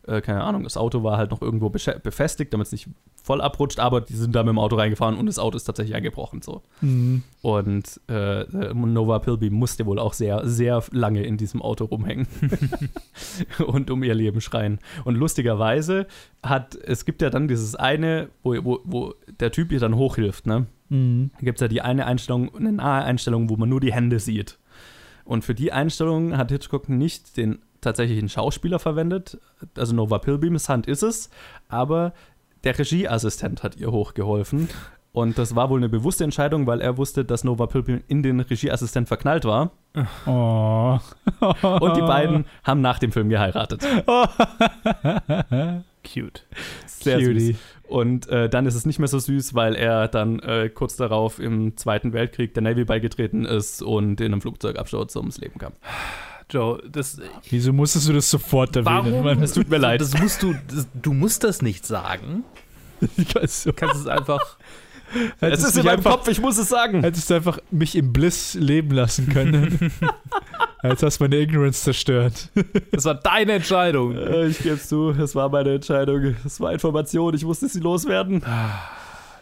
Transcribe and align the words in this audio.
äh, 0.10 0.22
keine 0.22 0.44
Ahnung, 0.44 0.64
das 0.64 0.78
Auto 0.78 1.04
war 1.04 1.18
halt 1.18 1.32
noch 1.32 1.42
irgendwo 1.42 1.70
befestigt, 1.70 2.54
damit 2.54 2.68
es 2.68 2.72
nicht 2.72 2.90
voll 3.22 3.42
abrutscht, 3.42 3.80
aber 3.80 4.02
die 4.02 4.16
sind 4.16 4.36
da 4.36 4.44
mit 4.44 4.50
dem 4.50 4.60
Auto 4.60 4.76
reingefahren 4.76 5.18
und 5.18 5.28
das 5.28 5.40
Auto 5.40 5.56
ist 5.56 5.66
tatsächlich 5.66 5.96
eingebrochen 5.96 6.42
so. 6.42 6.64
Und 7.42 8.02
äh, 8.08 8.46
Nova 8.74 9.20
Pilby 9.20 9.50
musste 9.50 9.86
wohl 9.86 10.00
auch 10.00 10.14
sehr, 10.14 10.48
sehr 10.48 10.84
lange 10.92 11.24
in 11.24 11.38
diesem 11.38 11.62
Auto 11.62 11.86
rumhängen 11.86 12.28
und 13.68 13.92
um 13.92 14.04
ihr 14.04 14.16
Leben 14.16 14.42
schreien. 14.42 14.80
Und 15.06 15.16
lustigerweise 15.16 16.08
hat, 16.44 16.76
es 16.76 17.06
gibt 17.06 17.22
ja 17.22 17.30
dann 17.30 17.48
dieses 17.48 17.76
eine, 17.76 18.30
wo, 18.44 18.56
wo, 18.64 18.80
wo 18.84 19.14
der 19.40 19.52
Typ 19.52 19.72
ihr 19.72 19.80
dann 19.80 19.96
hochhilft, 19.96 20.48
ne? 20.48 20.66
Mhm. 20.90 21.32
Da 21.36 21.46
gibt 21.46 21.60
es 21.60 21.62
ja 21.62 21.68
die 21.68 21.82
eine 21.82 22.08
Einstellung, 22.08 22.54
eine 22.56 22.72
nahe 22.72 23.04
Einstellung, 23.04 23.50
wo 23.50 23.58
man 23.58 23.70
nur 23.70 23.80
die 23.80 23.94
Hände 23.94 24.20
sieht. 24.20 24.58
Und 25.24 25.46
für 25.46 25.54
die 25.54 25.72
Einstellung 25.72 26.36
hat 26.38 26.50
Hitchcock 26.50 26.90
nicht 26.90 27.38
den 27.38 27.60
tatsächlichen 27.82 28.30
Schauspieler 28.30 28.80
verwendet, 28.80 29.40
also 29.78 29.96
Nova 29.96 30.20
Pilbeams 30.20 30.70
Hand 30.70 30.88
ist 30.88 31.04
es, 31.04 31.30
aber 31.68 32.14
der 32.64 32.78
Regieassistent 32.78 33.64
hat 33.64 33.78
ihr 33.78 33.92
hochgeholfen. 33.92 34.70
Und 35.12 35.40
das 35.40 35.56
war 35.56 35.70
wohl 35.70 35.80
eine 35.80 35.90
bewusste 35.90 36.24
Entscheidung, 36.24 36.68
weil 36.68 36.82
er 36.82 36.98
wusste, 36.98 37.26
dass 37.26 37.44
Nova 37.44 37.66
Pilbeam 37.66 38.04
in 38.08 38.22
den 38.22 38.40
Regieassistent 38.40 39.08
verknallt 39.08 39.44
war. 39.44 39.72
Oh. 40.28 41.00
Und 41.62 41.98
die 41.98 42.02
beiden 42.02 42.46
haben 42.64 42.82
nach 42.82 43.00
dem 43.00 43.12
Film 43.12 43.30
geheiratet. 43.30 43.82
Cute. 46.04 46.46
Sehr 46.86 47.20
Cutie. 47.20 47.40
süß. 47.40 47.58
Und 47.88 48.30
äh, 48.30 48.50
dann 48.50 48.68
ist 48.68 48.76
es 48.76 48.86
nicht 48.86 49.00
mehr 49.00 49.08
so 49.08 49.18
süß, 49.18 49.56
weil 49.56 49.76
er 49.76 50.08
dann 50.08 50.40
äh, 50.40 50.70
kurz 50.70 50.96
darauf 50.96 51.40
im 51.40 51.76
Zweiten 51.76 52.14
Weltkrieg 52.14 52.54
der 52.54 52.62
Navy 52.62 52.86
beigetreten 52.86 53.46
ist 53.46 53.82
und 53.82 54.22
in 54.22 54.28
einem 54.28 54.42
Flugzeugabsturz 54.42 55.16
ums 55.16 55.40
Leben 55.40 55.58
kam. 55.58 55.74
Joe, 56.50 56.82
das. 56.92 57.18
Wieso 57.50 57.72
musstest 57.74 58.10
du 58.10 58.14
das 58.14 58.30
sofort 58.30 58.76
erwähnen? 58.76 59.24
Warum? 59.24 59.44
Es 59.44 59.54
tut 59.54 59.70
mir 59.70 59.78
leid. 59.78 60.02
Das 60.02 60.18
musst 60.20 60.42
du, 60.42 60.54
das, 60.68 60.88
du 60.94 61.14
musst 61.14 61.44
das 61.44 61.62
nicht 61.62 61.86
sagen. 61.86 62.44
Ich 63.18 63.34
weiß 63.34 63.64
so. 63.64 63.70
Du 63.72 63.76
kannst 63.78 64.02
es 64.02 64.08
einfach. 64.08 64.58
Es 65.42 65.64
ist 65.64 65.76
in 65.78 65.86
meinem 65.86 65.98
einfach- 66.00 66.12
Kopf, 66.18 66.28
ich 66.28 66.40
muss 66.40 66.58
es 66.60 66.70
sagen. 66.70 67.02
Hättest 67.02 67.30
du 67.32 67.34
einfach 67.36 67.58
mich 67.72 67.96
im 67.96 68.14
Bliss 68.14 68.54
leben 68.54 68.92
lassen 68.92 69.28
können. 69.30 69.92
Jetzt 70.84 71.02
hast 71.02 71.20
du 71.20 71.24
meine 71.24 71.38
Ignorance 71.38 71.82
zerstört. 71.82 72.50
Das 72.92 73.06
war 73.06 73.16
deine 73.16 73.54
Entscheidung. 73.54 74.16
Äh, 74.16 74.48
Ich 74.48 74.60
gebe 74.60 74.76
es 74.76 74.88
zu, 74.88 75.10
es 75.10 75.34
war 75.34 75.50
meine 75.50 75.74
Entscheidung. 75.76 76.36
Es 76.46 76.60
war 76.60 76.72
Information, 76.74 77.34
ich 77.34 77.44
musste 77.44 77.68
sie 77.70 77.80
loswerden. 77.80 78.44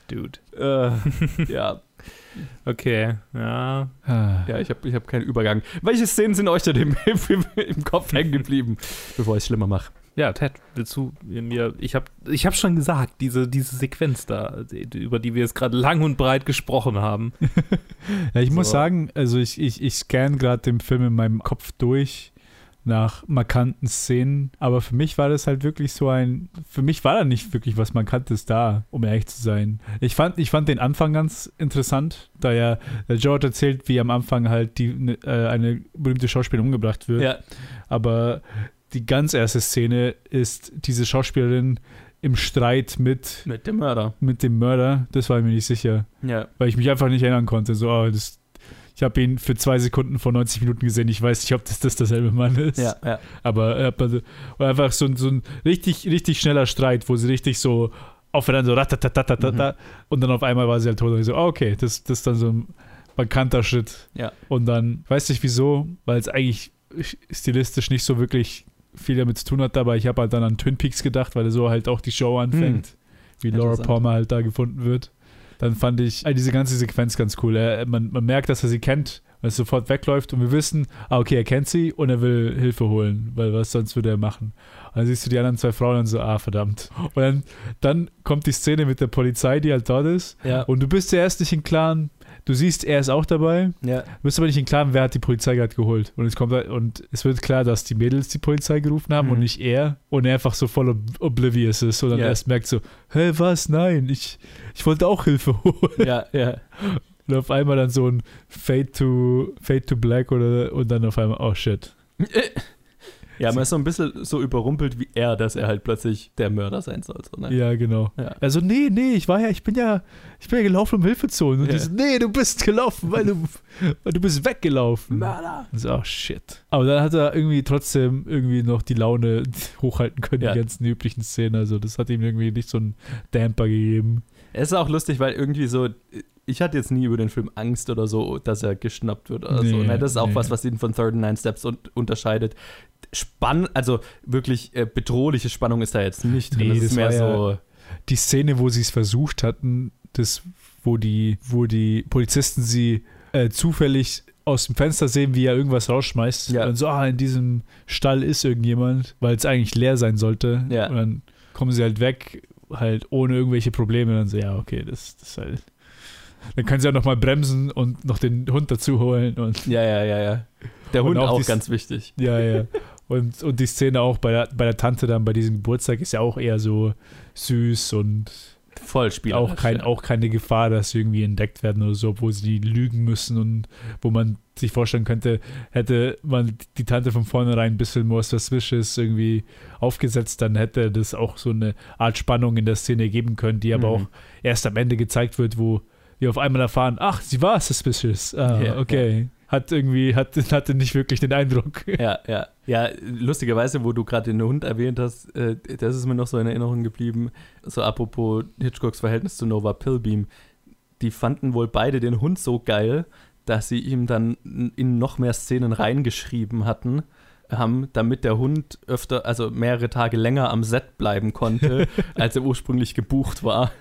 Dude. 0.08 0.40
Äh, 0.58 1.52
ja, 1.52 1.82
Okay, 2.66 3.16
ja. 3.34 3.90
ja, 4.08 4.60
ich 4.60 4.70
habe 4.70 4.88
ich 4.88 4.94
hab 4.94 5.08
keinen 5.08 5.24
Übergang. 5.24 5.62
Welche 5.82 6.06
Szenen 6.06 6.36
sind 6.36 6.48
euch 6.48 6.64
denn 6.64 6.76
im, 6.76 6.96
im, 7.06 7.46
im 7.56 7.84
Kopf 7.84 8.14
hängen 8.14 8.32
geblieben, 8.32 8.78
bevor 9.16 9.36
ich 9.36 9.44
es 9.44 9.48
schlimmer 9.48 9.68
mache? 9.68 9.92
Ja, 10.16 10.34
Ted, 10.34 10.54
willst 10.76 10.96
du 10.96 11.14
mir. 11.24 11.76
Ich 11.78 11.94
habe 11.96 12.06
ich 12.28 12.46
hab 12.46 12.56
schon 12.56 12.76
gesagt, 12.76 13.22
diese, 13.22 13.48
diese 13.48 13.76
Sequenz 13.76 14.26
da, 14.26 14.64
die, 14.64 14.98
über 14.98 15.20
die 15.20 15.36
wir 15.36 15.42
jetzt 15.42 15.54
gerade 15.54 15.78
lang 15.78 16.02
und 16.02 16.18
breit 16.18 16.46
gesprochen 16.46 16.98
haben. 16.98 17.34
Ja, 18.34 18.40
ich 18.42 18.52
muss 18.52 18.68
So. 18.68 18.74
sagen, 18.74 19.10
also 19.16 19.38
ich, 19.38 19.60
ich, 19.60 19.82
ich 19.82 19.96
scanne 19.96 20.38
gerade 20.38 20.62
den 20.62 20.80
Film 20.80 21.06
in 21.08 21.14
meinem 21.14 21.44
Kopf 21.44 21.72
durch 21.78 22.32
nach 22.88 23.24
markanten 23.28 23.88
Szenen, 23.88 24.52
aber 24.60 24.82
für 24.82 24.96
mich 24.96 25.18
war 25.18 25.30
das 25.30 25.46
halt 25.46 25.64
wirklich 25.64 25.94
so 25.94 26.10
ein, 26.10 26.50
für 26.68 26.82
mich 26.82 27.04
war 27.04 27.20
da 27.20 27.24
nicht 27.24 27.54
wirklich 27.54 27.78
was 27.78 27.94
Markantes 27.94 28.46
da, 28.46 28.86
um 28.90 29.04
ehrlich 29.04 29.28
zu 29.28 29.42
sein. 29.42 29.80
Ich 30.00 30.16
fand, 30.16 30.40
ich 30.40 30.50
fand 30.50 30.68
den 30.70 30.80
Anfang 30.80 31.14
ganz 31.14 31.52
interessant, 31.58 32.30
da 32.40 32.52
ja 32.52 32.80
der 33.08 33.18
George 33.18 33.48
erzählt, 33.48 33.88
wie 33.88 34.00
am 34.00 34.10
Anfang 34.10 34.50
halt 34.50 34.78
die, 34.78 34.94
ne, 34.94 35.18
äh, 35.24 35.48
eine 35.48 35.82
berühmte 35.94 36.28
Schauspielerin 36.28 36.68
umgebracht 36.68 37.08
wird, 37.08 37.22
Ja, 37.22 37.38
aber 37.88 38.42
die 38.94 39.06
ganz 39.06 39.34
erste 39.34 39.60
Szene 39.62 40.16
ist 40.30 40.72
diese 40.74 41.06
Schauspielerin 41.06 41.80
im 42.22 42.36
Streit 42.36 42.98
mit, 42.98 43.44
mit 43.46 43.68
dem 43.68 43.78
Mörder. 43.78 44.14
mit 44.20 44.42
dem 44.42 44.58
Mörder, 44.58 45.08
das 45.12 45.30
war 45.30 45.38
ich 45.40 45.44
mir 45.46 45.52
nicht 45.52 45.66
sicher 45.66 46.06
Ja, 46.24 46.48
weil 46.58 46.70
ich 46.70 46.78
mich 46.78 46.90
einfach 46.90 47.10
nicht 47.10 47.22
erinnern 47.22 47.46
konnte. 47.46 47.76
So, 47.76 47.90
oh, 47.90 48.10
das, 48.10 48.40
ich 48.98 49.04
habe 49.04 49.22
ihn 49.22 49.38
für 49.38 49.54
zwei 49.56 49.78
Sekunden 49.78 50.18
vor 50.18 50.32
90 50.32 50.62
Minuten 50.62 50.80
gesehen. 50.80 51.08
Ich 51.08 51.22
weiß 51.22 51.44
nicht, 51.44 51.54
ob 51.54 51.64
das, 51.64 51.80
das 51.80 51.96
derselbe 51.96 52.32
Mann 52.32 52.56
ist. 52.56 52.80
ja, 52.80 52.96
ja. 53.06 53.20
Aber 53.44 53.76
er 53.78 53.88
hat 53.88 54.02
also- 54.02 54.20
einfach 54.58 54.92
so, 54.92 55.06
ein- 55.06 55.16
so 55.16 55.30
ein 55.30 55.44
richtig, 55.64 56.06
richtig 56.08 56.40
schneller 56.40 56.66
Streit, 56.66 57.08
wo 57.08 57.16
sie 57.16 57.28
richtig 57.28 57.60
so 57.60 57.92
aufeinander 58.32 58.72
so 58.72 58.74
ratatatatata 58.74 59.72
Mhm. 59.72 59.78
und 60.10 60.22
dann 60.22 60.32
auf 60.32 60.42
einmal 60.44 60.68
war 60.68 60.80
sie 60.80 60.90
halt 60.90 60.98
tot 61.00 61.12
und 61.14 61.20
ich 61.20 61.26
so, 61.28 61.36
oh, 61.36 61.46
okay, 61.46 61.76
das, 61.80 62.04
das 62.04 62.20
ist 62.20 62.28
dann 62.28 62.36
so 62.36 62.50
ein 62.50 62.68
markanter 63.16 63.62
Shit. 63.64 64.10
Ja. 64.16 64.32
Und 64.50 64.66
dann, 64.66 65.04
weiß 65.08 65.30
nicht 65.30 65.42
wieso, 65.44 65.88
weil 66.06 66.18
es 66.18 66.28
eigentlich 66.28 66.72
stilistisch 67.32 67.90
nicht 67.90 68.04
so 68.04 68.18
wirklich 68.18 68.66
viel 68.96 69.16
damit 69.16 69.38
zu 69.38 69.46
tun 69.46 69.62
hat, 69.62 69.78
aber 69.78 69.96
ich 69.96 70.08
habe 70.08 70.22
halt 70.24 70.34
dann 70.34 70.44
an 70.44 70.58
Twin 70.58 70.78
Peaks 70.78 71.04
gedacht, 71.04 71.36
weil 71.36 71.50
so 71.52 71.70
halt 71.70 71.88
auch 71.88 72.02
die 72.02 72.12
Show 72.12 72.40
anfängt, 72.40 72.96
wie 73.42 73.52
Laura. 73.52 73.82
Palmer 73.82 74.12
halt 74.14 74.32
da 74.32 74.42
gefunden 74.42 74.84
wird. 74.84 75.12
Dann 75.60 75.76
fand 75.76 76.00
ich 76.00 76.26
äh, 76.26 76.34
diese 76.34 76.52
ganze 76.52 76.76
Sequenz 76.76 77.18
ganz 77.18 77.38
cool. 77.44 77.56
Er, 77.56 77.86
man, 77.86 78.12
man 78.12 78.26
merkt, 78.26 78.50
dass 78.50 78.64
er 78.64 78.70
sie 78.70 78.80
kennt, 78.80 79.22
weil 79.42 79.50
es 79.50 79.56
sofort 79.56 79.90
wegläuft 79.90 80.34
und 80.34 80.42
wir 80.42 80.52
wissen, 80.52 80.88
ah, 81.10 81.20
okay, 81.20 81.36
er 81.36 81.44
kennt 81.44 81.68
sie 81.68 81.94
und 81.94 82.10
er 82.10 82.22
will 82.22 82.56
Hilfe 82.60 82.88
holen, 82.88 83.32
weil 83.36 83.54
was 83.54 83.72
sonst 83.72 83.96
würde 83.96 84.10
er 84.10 84.18
machen? 84.18 84.54
Und 84.88 84.98
dann 84.98 85.06
siehst 85.06 85.26
du 85.26 85.30
die 85.30 85.38
anderen 85.38 85.58
zwei 85.58 85.72
Frauen 85.72 86.00
und 86.00 86.06
so, 86.08 86.20
ah, 86.20 86.40
verdammt. 86.40 86.90
Und 86.98 87.22
dann, 87.22 87.44
dann 87.82 88.10
kommt 88.24 88.46
die 88.46 88.52
Szene 88.52 88.86
mit 88.86 89.00
der 89.00 89.08
Polizei, 89.08 89.60
die 89.60 89.72
halt 89.72 89.90
dort 89.90 90.08
ist. 90.08 90.38
Ja. 90.44 90.64
Und 90.64 90.82
du 90.82 90.88
bist 90.88 91.12
ja 91.12 91.20
erst 91.20 91.40
nicht 91.40 91.54
im 91.54 91.64
Du 92.48 92.54
siehst, 92.54 92.86
er 92.86 93.00
ist 93.00 93.10
auch 93.10 93.26
dabei. 93.26 93.72
ja. 93.82 94.02
Du 94.04 94.08
bist 94.24 94.40
aber 94.40 94.48
nicht 94.48 94.58
im 94.58 94.64
Klaren, 94.64 94.94
wer 94.94 95.02
hat 95.04 95.14
die 95.14 95.20
Polizei 95.20 95.56
gerade 95.56 95.76
geholt. 95.76 96.14
Und 96.16 96.26
es 96.26 96.36
kommt 96.38 96.54
und 96.54 97.04
es 97.12 97.26
wird 97.26 97.42
klar, 97.42 97.66
dass 97.66 97.84
die 97.84 97.94
Mädels 97.96 98.30
die 98.30 98.38
Polizei 98.38 98.80
gerufen 98.80 99.14
haben 99.14 99.28
Mhm. 99.28 99.34
und 99.34 99.40
nicht 99.40 99.60
er. 99.60 99.98
Und 100.10 100.26
er 100.26 100.36
einfach 100.36 100.54
so 100.54 100.68
voll 100.68 100.88
ob 100.90 100.98
oblivious 101.20 101.82
ist 101.82 102.02
und 102.04 102.12
dann 102.12 102.20
Ja. 102.20 102.28
erst 102.28 102.48
merkt 102.48 102.68
so, 102.68 102.80
hä, 103.12 103.32
was? 103.38 103.68
Nein, 103.68 104.08
ich, 104.10 104.40
ich 104.74 104.86
wollte 104.86 105.08
auch 105.08 105.26
Hilfe 105.26 105.62
holen. 105.64 105.92
ja, 106.06 106.26
ja. 106.32 106.58
Und 107.30 107.36
auf 107.36 107.52
einmal 107.52 107.76
dann 107.76 107.90
so 107.90 108.08
ein 108.08 108.24
Fade 108.48 108.90
to, 108.94 109.54
Fade 109.62 109.82
to 109.86 109.98
Black 109.98 110.32
oder 110.32 110.72
und 110.72 110.90
dann 110.90 111.04
auf 111.04 111.18
einmal, 111.18 111.36
oh 111.42 111.54
shit. 111.54 111.94
Ja, 113.40 113.52
man 113.52 113.64
ist 113.64 113.70
so 113.70 113.76
ein 113.76 113.84
bisschen 113.84 114.24
so 114.26 114.42
überrumpelt 114.42 115.00
wie 115.00 115.08
er, 115.14 115.36
dass 115.36 115.56
er 115.56 115.68
halt 115.68 115.84
plötzlich 115.84 116.32
der 116.38 116.50
Mörder 116.50 116.82
sein 116.82 117.04
soll. 117.04 117.22
So, 117.30 117.40
ne? 117.42 117.54
Ja, 117.54 117.76
genau. 117.76 118.12
Ja. 118.18 118.36
Also, 118.40 118.60
nee, 118.60 118.90
nee, 118.92 119.14
ich 119.14 119.28
war 119.28 119.40
ja, 119.40 119.50
ich 119.50 119.64
bin 119.64 119.76
ja, 119.76 120.02
ich 120.40 120.48
bin 120.48 120.58
ja 120.60 120.64
gelaufen, 120.64 120.96
um 120.96 121.04
Hilfe 121.04 121.28
zu 121.28 121.46
holen. 121.48 121.60
Und 121.62 121.68
Ja. 121.68 121.74
die 121.74 121.80
so, 121.80 121.92
nee, 121.94 122.18
du 122.20 122.30
bist 122.30 122.64
gelaufen, 122.64 123.12
weil 123.12 123.26
du, 123.26 123.44
weil 124.04 124.14
du 124.14 124.20
bist 124.20 124.44
weggelaufen. 124.46 125.20
Mörder! 125.20 125.66
Und 125.72 125.80
so, 125.80 125.94
oh 125.94 126.04
shit. 126.04 126.64
Aber 126.70 126.86
dann 126.86 127.04
hat 127.04 127.14
er 127.14 127.36
irgendwie 127.36 127.64
trotzdem 127.64 128.26
irgendwie 128.28 128.64
noch 128.64 128.82
die 128.82 128.94
Laune 128.96 129.44
hochhalten 129.82 130.22
können, 130.22 130.44
Ja. 130.44 130.54
die 130.54 130.60
ganzen 130.60 130.86
üblichen 130.86 131.22
Szenen. 131.22 131.56
Also 131.56 131.80
das 131.80 131.98
hat 132.00 132.10
ihm 132.10 132.22
irgendwie 132.22 132.52
nicht 132.52 132.70
so 132.70 132.78
einen 132.78 132.96
Damper 133.32 133.68
gegeben. 133.68 134.24
Es 134.54 134.70
ist 134.70 134.74
auch 134.74 134.90
lustig, 134.90 135.20
weil 135.20 135.34
irgendwie 135.34 135.68
so, 135.68 135.90
ich 136.48 136.62
hatte 136.62 136.78
jetzt 136.78 136.92
nie 136.92 137.04
über 137.06 137.18
den 137.18 137.30
Film 137.30 137.52
Angst 137.56 137.90
oder 137.90 138.08
so, 138.08 138.40
dass 138.40 138.64
er 138.64 138.76
geschnappt 138.76 139.30
wird 139.30 139.46
oder 139.46 139.58
so. 139.58 139.64
Nee, 139.78 139.88
Ne? 139.88 140.00
Das 140.00 140.12
ist 140.12 140.18
auch 140.18 140.30
nee. 140.30 140.36
was, 140.36 140.50
was 140.50 140.66
ihn 140.66 140.78
von 140.78 140.92
39 140.92 141.40
Steps 141.40 141.66
un 141.66 141.78
unterscheidet. 141.94 142.56
Spann, 143.14 143.68
also 143.74 144.00
wirklich 144.26 144.76
äh, 144.76 144.86
bedrohliche 144.86 145.50
Spannung 145.50 145.82
ist 145.82 145.94
da 145.94 146.02
jetzt 146.02 146.26
nicht 146.26 146.56
drin. 146.58 146.70
Nee, 146.70 146.74
das 146.76 146.84
ist 146.84 146.92
das 146.92 146.96
mehr 146.96 147.06
war 147.08 147.14
ja- 147.14 147.36
so. 147.54 147.58
Die 148.10 148.16
Szene, 148.16 148.60
wo 148.60 148.70
sie 148.70 148.82
es 148.82 148.90
versucht 148.90 149.44
hatten, 149.44 149.92
das, 150.14 150.42
wo 150.84 150.98
die, 150.98 151.38
wo 151.42 151.66
die 151.66 152.04
Polizisten 152.10 152.62
sie 152.64 153.04
äh, 153.34 153.50
zufällig 153.50 154.24
aus 154.46 154.68
dem 154.68 154.76
Fenster 154.76 155.10
sehen, 155.10 155.36
wie 155.36 155.46
er 155.46 155.56
irgendwas 155.56 155.90
rausschmeißt. 155.90 156.50
Ja. 156.52 156.68
Und 156.68 156.76
so, 156.78 156.88
ah, 156.88 157.06
in 157.08 157.18
diesem 157.18 157.64
Stall 157.86 158.24
ist 158.24 158.46
irgendjemand, 158.46 159.16
weil 159.20 159.36
es 159.36 159.46
eigentlich 159.46 159.76
leer 159.76 159.98
sein 159.98 160.16
sollte. 160.18 160.66
Ja. 160.70 160.88
Und 160.88 160.96
dann 160.96 161.22
kommen 161.54 161.72
sie 161.72 161.84
halt 161.84 162.00
weg, 162.00 162.48
halt 162.72 163.06
ohne 163.10 163.36
irgendwelche 163.36 163.72
Probleme. 163.72 164.12
Und 164.14 164.18
dann 164.20 164.28
so, 164.28 164.38
ja, 164.38 164.56
okay, 164.58 164.84
das, 164.86 165.18
das 165.18 165.30
ist 165.30 165.38
halt. 165.38 165.64
Dann 166.56 166.66
können 166.66 166.80
sie 166.82 166.90
auch 166.90 166.94
nochmal 166.94 167.18
bremsen 167.18 167.72
und 167.72 168.06
noch 168.06 168.18
den 168.18 168.46
Hund 168.52 168.72
dazu 168.72 169.00
holen. 169.00 169.36
Und 169.36 169.66
Ja, 169.68 169.84
ja, 169.84 170.04
ja, 170.04 170.20
ja. 170.20 170.46
Der 170.94 171.04
Und 171.04 171.10
Hund 171.12 171.20
auch 171.20 171.32
auch, 171.32 171.46
ganz 171.46 171.70
wichtig. 171.70 172.14
Ja, 172.20 172.40
ja. 172.40 172.66
Und, 173.10 173.42
und 173.42 173.58
die 173.62 173.68
Szene 173.68 174.02
auch 174.02 174.18
bei 174.18 174.32
der, 174.32 174.50
bei 174.54 174.66
der 174.66 174.76
Tante 174.76 175.08
dann 175.08 175.24
bei 175.24 175.32
diesem 175.32 175.56
Geburtstag 175.56 176.02
ist 176.02 176.12
ja 176.12 176.20
auch 176.20 176.38
eher 176.38 176.60
so 176.60 176.94
süß 177.36 177.94
und 177.94 178.30
Voll 178.82 179.10
auch, 179.32 179.56
kein, 179.56 179.78
ja. 179.78 179.84
auch 179.86 180.02
keine 180.02 180.30
Gefahr, 180.30 180.70
dass 180.70 180.90
sie 180.92 181.00
irgendwie 181.00 181.24
entdeckt 181.24 181.64
werden 181.64 181.84
oder 181.84 181.96
so, 181.96 182.10
obwohl 182.10 182.34
sie 182.34 182.58
lügen 182.58 183.06
müssen 183.06 183.38
und 183.38 183.68
wo 184.02 184.12
man 184.12 184.38
sich 184.58 184.72
vorstellen 184.72 185.04
könnte, 185.06 185.40
hätte 185.72 186.18
man 186.22 186.58
die 186.78 186.84
Tante 186.84 187.12
von 187.14 187.24
vornherein 187.24 187.74
ein 187.74 187.78
bisschen 187.78 188.08
more 188.08 188.24
suspicious 188.24 188.98
irgendwie 188.98 189.46
aufgesetzt, 189.80 190.42
dann 190.42 190.56
hätte 190.56 190.92
das 190.92 191.14
auch 191.14 191.38
so 191.38 191.52
eine 191.52 191.76
Art 191.98 192.18
Spannung 192.18 192.58
in 192.58 192.66
der 192.66 192.76
Szene 192.76 193.10
geben 193.10 193.36
können, 193.38 193.60
die 193.62 193.74
aber 193.74 193.88
Mhm. 193.88 194.04
auch 194.04 194.08
erst 194.44 194.66
am 194.68 194.76
Ende 194.76 194.98
gezeigt 194.98 195.40
wird, 195.40 195.58
wo 195.58 195.82
wir 196.20 196.30
auf 196.30 196.38
einmal 196.38 196.62
erfahren, 196.62 196.98
ach, 197.00 197.22
sie 197.22 197.42
war 197.42 197.60
suspicious. 197.60 198.34
Ah, 198.34 198.62
Ja, 198.62 198.78
okay. 198.80 199.30
Hat 199.48 199.72
irgendwie, 199.72 200.14
hat, 200.14 200.36
hatte 200.52 200.74
nicht 200.74 200.94
wirklich 200.94 201.20
den 201.20 201.32
Eindruck. 201.32 201.86
Ja, 202.00 202.20
ja. 202.28 202.48
Ja, 202.66 202.90
lustigerweise, 203.02 203.84
wo 203.86 203.94
du 203.94 204.04
gerade 204.04 204.32
den 204.32 204.42
Hund 204.42 204.66
erwähnt 204.66 205.00
hast, 205.00 205.34
äh, 205.38 205.56
das 205.78 205.96
ist 205.96 206.06
mir 206.06 206.16
noch 206.16 206.28
so 206.28 206.38
in 206.38 206.48
Erinnerung 206.48 206.84
geblieben. 206.84 207.32
So 207.64 207.82
apropos 207.82 208.44
Hitchcocks 208.60 209.00
Verhältnis 209.00 209.38
zu 209.38 209.46
Nova 209.46 209.72
Pilbeam. 209.74 210.28
Die 211.02 211.12
fanden 211.12 211.54
wohl 211.54 211.68
beide 211.70 212.00
den 212.02 212.20
Hund 212.20 212.40
so 212.40 212.60
geil, 212.60 213.06
dass 213.46 213.70
sie 213.70 213.80
ihm 213.80 214.06
dann 214.08 214.36
in 214.76 214.98
noch 214.98 215.18
mehr 215.18 215.32
Szenen 215.32 215.72
reingeschrieben 215.72 216.66
hatten, 216.66 217.04
haben, 217.50 217.88
damit 217.94 218.26
der 218.26 218.38
Hund 218.38 218.80
öfter, 218.88 219.26
also 219.26 219.50
mehrere 219.50 219.90
Tage 219.90 220.18
länger 220.18 220.50
am 220.50 220.64
Set 220.64 220.98
bleiben 220.98 221.32
konnte, 221.32 221.88
als 222.16 222.36
er 222.36 222.42
ursprünglich 222.42 222.94
gebucht 222.96 223.46
war. 223.46 223.72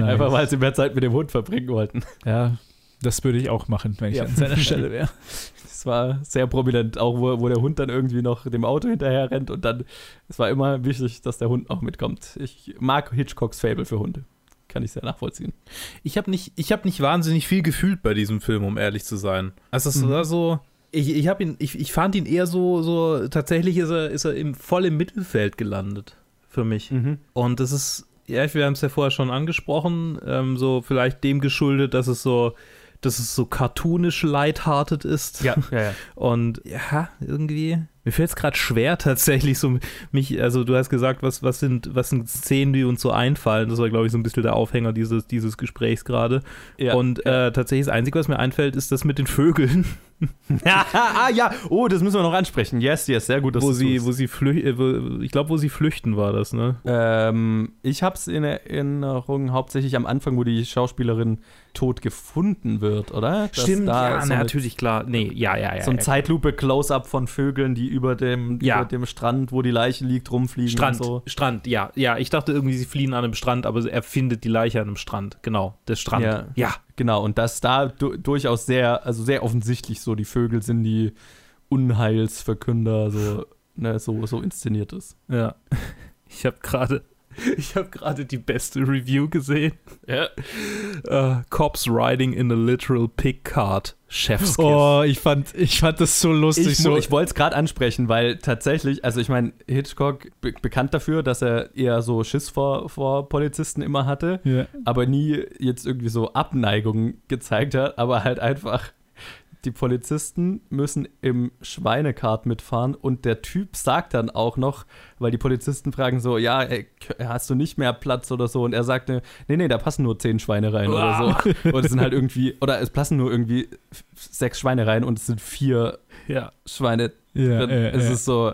Einfach 0.00 0.32
weil 0.32 0.48
sie 0.48 0.56
mehr 0.56 0.74
Zeit 0.74 0.94
mit 0.94 1.02
dem 1.04 1.12
Hund 1.12 1.30
verbringen 1.30 1.68
wollten. 1.68 2.02
Ja, 2.24 2.56
das 3.02 3.22
würde 3.24 3.38
ich 3.38 3.50
auch 3.50 3.68
machen, 3.68 3.96
wenn 3.98 4.10
ich 4.12 4.18
Ja. 4.18 4.24
an 4.24 4.34
seiner 4.36 4.56
Stelle 4.58 4.90
wäre. 4.90 5.08
Das 5.62 5.84
war 5.86 6.20
sehr 6.22 6.46
prominent, 6.46 6.98
auch 6.98 7.18
wo, 7.18 7.40
wo 7.40 7.48
der 7.48 7.60
Hund 7.60 7.78
dann 7.80 7.88
irgendwie 7.88 8.22
noch 8.22 8.48
dem 8.48 8.64
Auto 8.64 8.88
hinterher 8.88 9.30
rennt 9.30 9.50
und 9.50 9.64
dann, 9.64 9.84
es 10.28 10.38
war 10.38 10.48
immer 10.50 10.84
wichtig, 10.84 11.22
dass 11.22 11.38
der 11.38 11.48
Hund 11.48 11.68
auch 11.70 11.80
mitkommt. 11.82 12.38
Ich 12.40 12.76
mag 12.78 13.12
Hitchcocks 13.12 13.58
Fable 13.60 13.84
für 13.84 13.98
Hunde. 13.98 14.24
Kann 14.68 14.84
ich 14.84 14.92
sehr 14.92 15.04
nachvollziehen. 15.04 15.52
Ich 16.04 16.16
habe 16.16 16.30
nicht, 16.30 16.52
ich 16.56 16.70
hab 16.72 16.84
nicht 16.84 17.00
wahnsinnig 17.00 17.46
viel 17.48 17.62
gefühlt 17.62 18.02
bei 18.02 18.14
diesem 18.14 18.40
Film, 18.40 18.64
um 18.64 18.78
ehrlich 18.78 19.04
zu 19.04 19.16
sein. 19.16 19.52
Also 19.72 19.90
es 19.90 19.96
Mhm. 19.96 20.08
war 20.10 20.24
so, 20.24 20.60
ich, 20.92 21.14
ich, 21.14 21.26
hab 21.28 21.40
ihn, 21.40 21.56
ich, 21.58 21.78
ich 21.78 21.92
fand 21.92 22.14
ihn 22.14 22.24
eher 22.26 22.46
so, 22.46 22.80
so 22.82 23.26
tatsächlich 23.28 23.76
ist 23.78 23.90
er, 23.90 24.10
ist 24.10 24.24
er 24.24 24.34
im, 24.34 24.54
voll 24.54 24.84
im 24.86 24.96
Mittelfeld 24.96 25.58
gelandet 25.58 26.16
für 26.48 26.64
mich. 26.64 26.92
Und 27.32 27.60
das 27.60 27.72
ist, 27.72 28.06
ja, 28.26 28.52
wir 28.54 28.64
haben 28.64 28.74
es 28.74 28.80
ja 28.80 28.88
vorher 28.88 29.10
schon 29.10 29.30
angesprochen, 29.30 30.18
ähm, 30.26 30.56
so 30.56 30.82
vielleicht 30.82 31.24
dem 31.24 31.40
geschuldet, 31.40 31.94
dass 31.94 32.06
es 32.06 32.22
so, 32.22 32.54
dass 33.00 33.18
es 33.18 33.34
so 33.34 33.46
cartoonisch 33.46 34.22
lighthearted 34.22 35.04
ist. 35.04 35.42
Ja, 35.42 35.56
ja, 35.70 35.82
ja. 35.82 35.94
Und 36.14 36.62
ja, 36.64 37.08
irgendwie. 37.20 37.78
Mir 38.04 38.12
fällt 38.12 38.30
es 38.30 38.36
gerade 38.36 38.56
schwer, 38.56 38.98
tatsächlich 38.98 39.58
so 39.60 39.78
mich, 40.10 40.40
also 40.42 40.64
du 40.64 40.74
hast 40.74 40.88
gesagt, 40.88 41.22
was, 41.22 41.42
was 41.42 41.60
sind, 41.60 41.94
was 41.94 42.08
sind 42.08 42.28
Szenen, 42.28 42.72
die 42.72 42.82
uns 42.82 43.00
so 43.00 43.12
einfallen. 43.12 43.68
Das 43.68 43.78
war, 43.78 43.88
glaube 43.90 44.06
ich, 44.06 44.12
so 44.12 44.18
ein 44.18 44.24
bisschen 44.24 44.42
der 44.42 44.54
Aufhänger 44.56 44.92
dieses, 44.92 45.26
dieses 45.26 45.56
Gesprächs 45.56 46.04
gerade. 46.04 46.42
ja. 46.78 46.94
Und 46.94 47.24
äh, 47.26 47.52
tatsächlich 47.52 47.86
das 47.86 47.94
Einzige, 47.94 48.18
was 48.18 48.28
mir 48.28 48.38
einfällt, 48.38 48.74
ist 48.74 48.90
das 48.90 49.04
mit 49.04 49.18
den 49.18 49.28
Vögeln, 49.28 49.84
ah, 50.64 51.28
ja, 51.34 51.50
oh, 51.68 51.88
das 51.88 52.02
müssen 52.02 52.16
wir 52.16 52.22
noch 52.22 52.32
ansprechen. 52.32 52.80
Yes, 52.80 53.06
yes, 53.06 53.26
sehr 53.26 53.40
gut, 53.40 53.56
dass 53.56 53.62
wo 53.62 53.72
sie, 53.72 53.96
tust. 53.96 54.06
wo 54.06 54.12
sie 54.12 54.28
flüchten, 54.28 55.20
äh, 55.20 55.24
ich 55.24 55.30
glaube, 55.32 55.50
wo 55.50 55.56
sie 55.56 55.68
flüchten 55.68 56.16
war 56.16 56.32
das, 56.32 56.52
ne? 56.52 56.76
Ähm, 56.84 57.72
ich 57.82 58.02
hab's 58.02 58.26
in 58.28 58.44
Erinnerung 58.44 59.52
hauptsächlich 59.52 59.96
am 59.96 60.06
Anfang, 60.06 60.36
wo 60.36 60.44
die 60.44 60.64
Schauspielerin 60.64 61.38
tot 61.74 62.02
gefunden 62.02 62.80
wird, 62.80 63.12
oder? 63.12 63.48
Dass 63.54 63.64
da 63.64 64.20
so 64.22 64.32
eine- 64.32 64.46
klar. 64.76 65.04
Nee, 65.04 65.30
ja, 65.34 65.56
ja, 65.56 65.74
ja. 65.74 65.82
So 65.82 65.90
ein 65.90 65.96
ja. 65.96 66.02
Zeitlupe-Close-Up 66.02 67.06
von 67.06 67.26
Vögeln, 67.26 67.74
die 67.74 67.88
über 67.88 68.14
dem, 68.14 68.58
Ja. 68.60 68.80
über 68.80 68.84
dem 68.88 69.06
Strand, 69.06 69.52
wo 69.52 69.62
die 69.62 69.70
Leiche 69.70 70.04
liegt, 70.04 70.30
rumfliegen 70.30 70.70
Strand, 70.70 70.96
so. 70.96 71.22
Strand, 71.26 71.66
ja, 71.66 71.90
ja. 71.94 72.18
Ich 72.18 72.30
dachte 72.30 72.52
irgendwie, 72.52 72.76
sie 72.76 72.84
fliehen 72.84 73.14
an 73.14 73.24
einem 73.24 73.34
Strand, 73.34 73.66
aber 73.66 73.88
er 73.90 74.02
findet 74.02 74.44
die 74.44 74.48
Leiche 74.48 74.80
an 74.80 74.88
einem 74.88 74.96
Strand. 74.96 75.38
Genau, 75.42 75.78
der 75.88 75.96
Strand. 75.96 76.24
Ja. 76.24 76.46
ja. 76.54 76.74
Genau, 76.96 77.24
und 77.24 77.38
dass 77.38 77.60
da 77.60 77.86
du 77.86 78.16
durchaus 78.16 78.66
sehr, 78.66 79.06
also 79.06 79.24
sehr 79.24 79.42
offensichtlich 79.42 80.00
so 80.00 80.14
die 80.14 80.24
Vögel 80.24 80.62
sind, 80.62 80.82
die 80.82 81.12
Unheilsverkünder, 81.68 83.10
so, 83.10 83.46
ne, 83.76 83.98
so, 83.98 84.26
so 84.26 84.40
inszeniert 84.40 84.92
ist. 84.92 85.16
Ja. 85.28 85.54
Ich 86.34 86.46
habe 86.46 86.56
gerade 86.62 87.04
ich 87.56 87.76
habe 87.76 87.88
gerade 87.88 88.24
die 88.24 88.38
beste 88.38 88.80
Review 88.80 89.28
gesehen. 89.28 89.72
Ja. 90.06 90.28
Äh, 91.04 91.42
Cops 91.50 91.88
riding 91.88 92.32
in 92.32 92.50
a 92.50 92.54
literal 92.54 93.08
pig 93.08 93.44
cart. 93.44 93.96
Chef's 94.08 94.56
Kiss. 94.56 94.58
Oh, 94.58 95.02
ich 95.06 95.18
fand, 95.18 95.54
ich 95.54 95.80
fand 95.80 95.98
das 96.00 96.20
so 96.20 96.32
lustig. 96.32 96.66
Ich, 96.66 96.78
so. 96.78 96.96
ich 96.96 97.10
wollte 97.10 97.30
es 97.30 97.34
gerade 97.34 97.56
ansprechen, 97.56 98.08
weil 98.08 98.36
tatsächlich, 98.36 99.04
also 99.04 99.20
ich 99.20 99.30
meine, 99.30 99.52
Hitchcock 99.66 100.28
be 100.42 100.52
bekannt 100.60 100.92
dafür, 100.92 101.22
dass 101.22 101.40
er 101.40 101.74
eher 101.74 102.02
so 102.02 102.22
Schiss 102.22 102.50
vor, 102.50 102.90
vor 102.90 103.30
Polizisten 103.30 103.80
immer 103.80 104.04
hatte, 104.04 104.40
ja. 104.44 104.66
aber 104.84 105.06
nie 105.06 105.44
jetzt 105.58 105.86
irgendwie 105.86 106.10
so 106.10 106.34
Abneigung 106.34 107.14
gezeigt 107.28 107.74
hat, 107.74 107.96
aber 107.96 108.22
halt 108.22 108.38
einfach 108.38 108.92
die 109.64 109.70
Polizisten 109.70 110.60
müssen 110.70 111.06
im 111.20 111.52
Schweinekart 111.60 112.46
mitfahren 112.46 112.94
und 112.94 113.24
der 113.24 113.42
Typ 113.42 113.76
sagt 113.76 114.14
dann 114.14 114.28
auch 114.30 114.56
noch, 114.56 114.86
weil 115.18 115.30
die 115.30 115.38
Polizisten 115.38 115.92
fragen 115.92 116.18
so, 116.20 116.36
ja, 116.38 116.62
ey, 116.62 116.84
k- 117.00 117.26
hast 117.28 117.48
du 117.48 117.54
nicht 117.54 117.78
mehr 117.78 117.92
Platz 117.92 118.30
oder 118.32 118.48
so 118.48 118.64
und 118.64 118.72
er 118.72 118.82
sagte, 118.84 119.22
nee, 119.48 119.56
nee, 119.56 119.68
da 119.68 119.78
passen 119.78 120.02
nur 120.02 120.18
zehn 120.18 120.38
Schweine 120.38 120.72
rein 120.72 120.88
oder 120.88 121.16
so. 121.44 121.50
Und 121.72 121.84
es 121.84 121.90
sind 121.90 122.00
halt 122.00 122.12
irgendwie, 122.12 122.56
oder 122.60 122.80
es 122.80 122.90
passen 122.90 123.16
nur 123.18 123.30
irgendwie 123.30 123.68
sechs 124.14 124.58
Schweine 124.60 124.86
rein 124.86 125.04
und 125.04 125.18
es 125.18 125.26
sind 125.26 125.40
vier 125.40 125.98
Ja. 126.26 126.52
Schweine 126.66 127.12
Ja, 127.34 127.60
ja, 127.64 127.88
es 127.90 128.04
ja. 128.04 128.10
ist 128.12 128.24
so, 128.24 128.52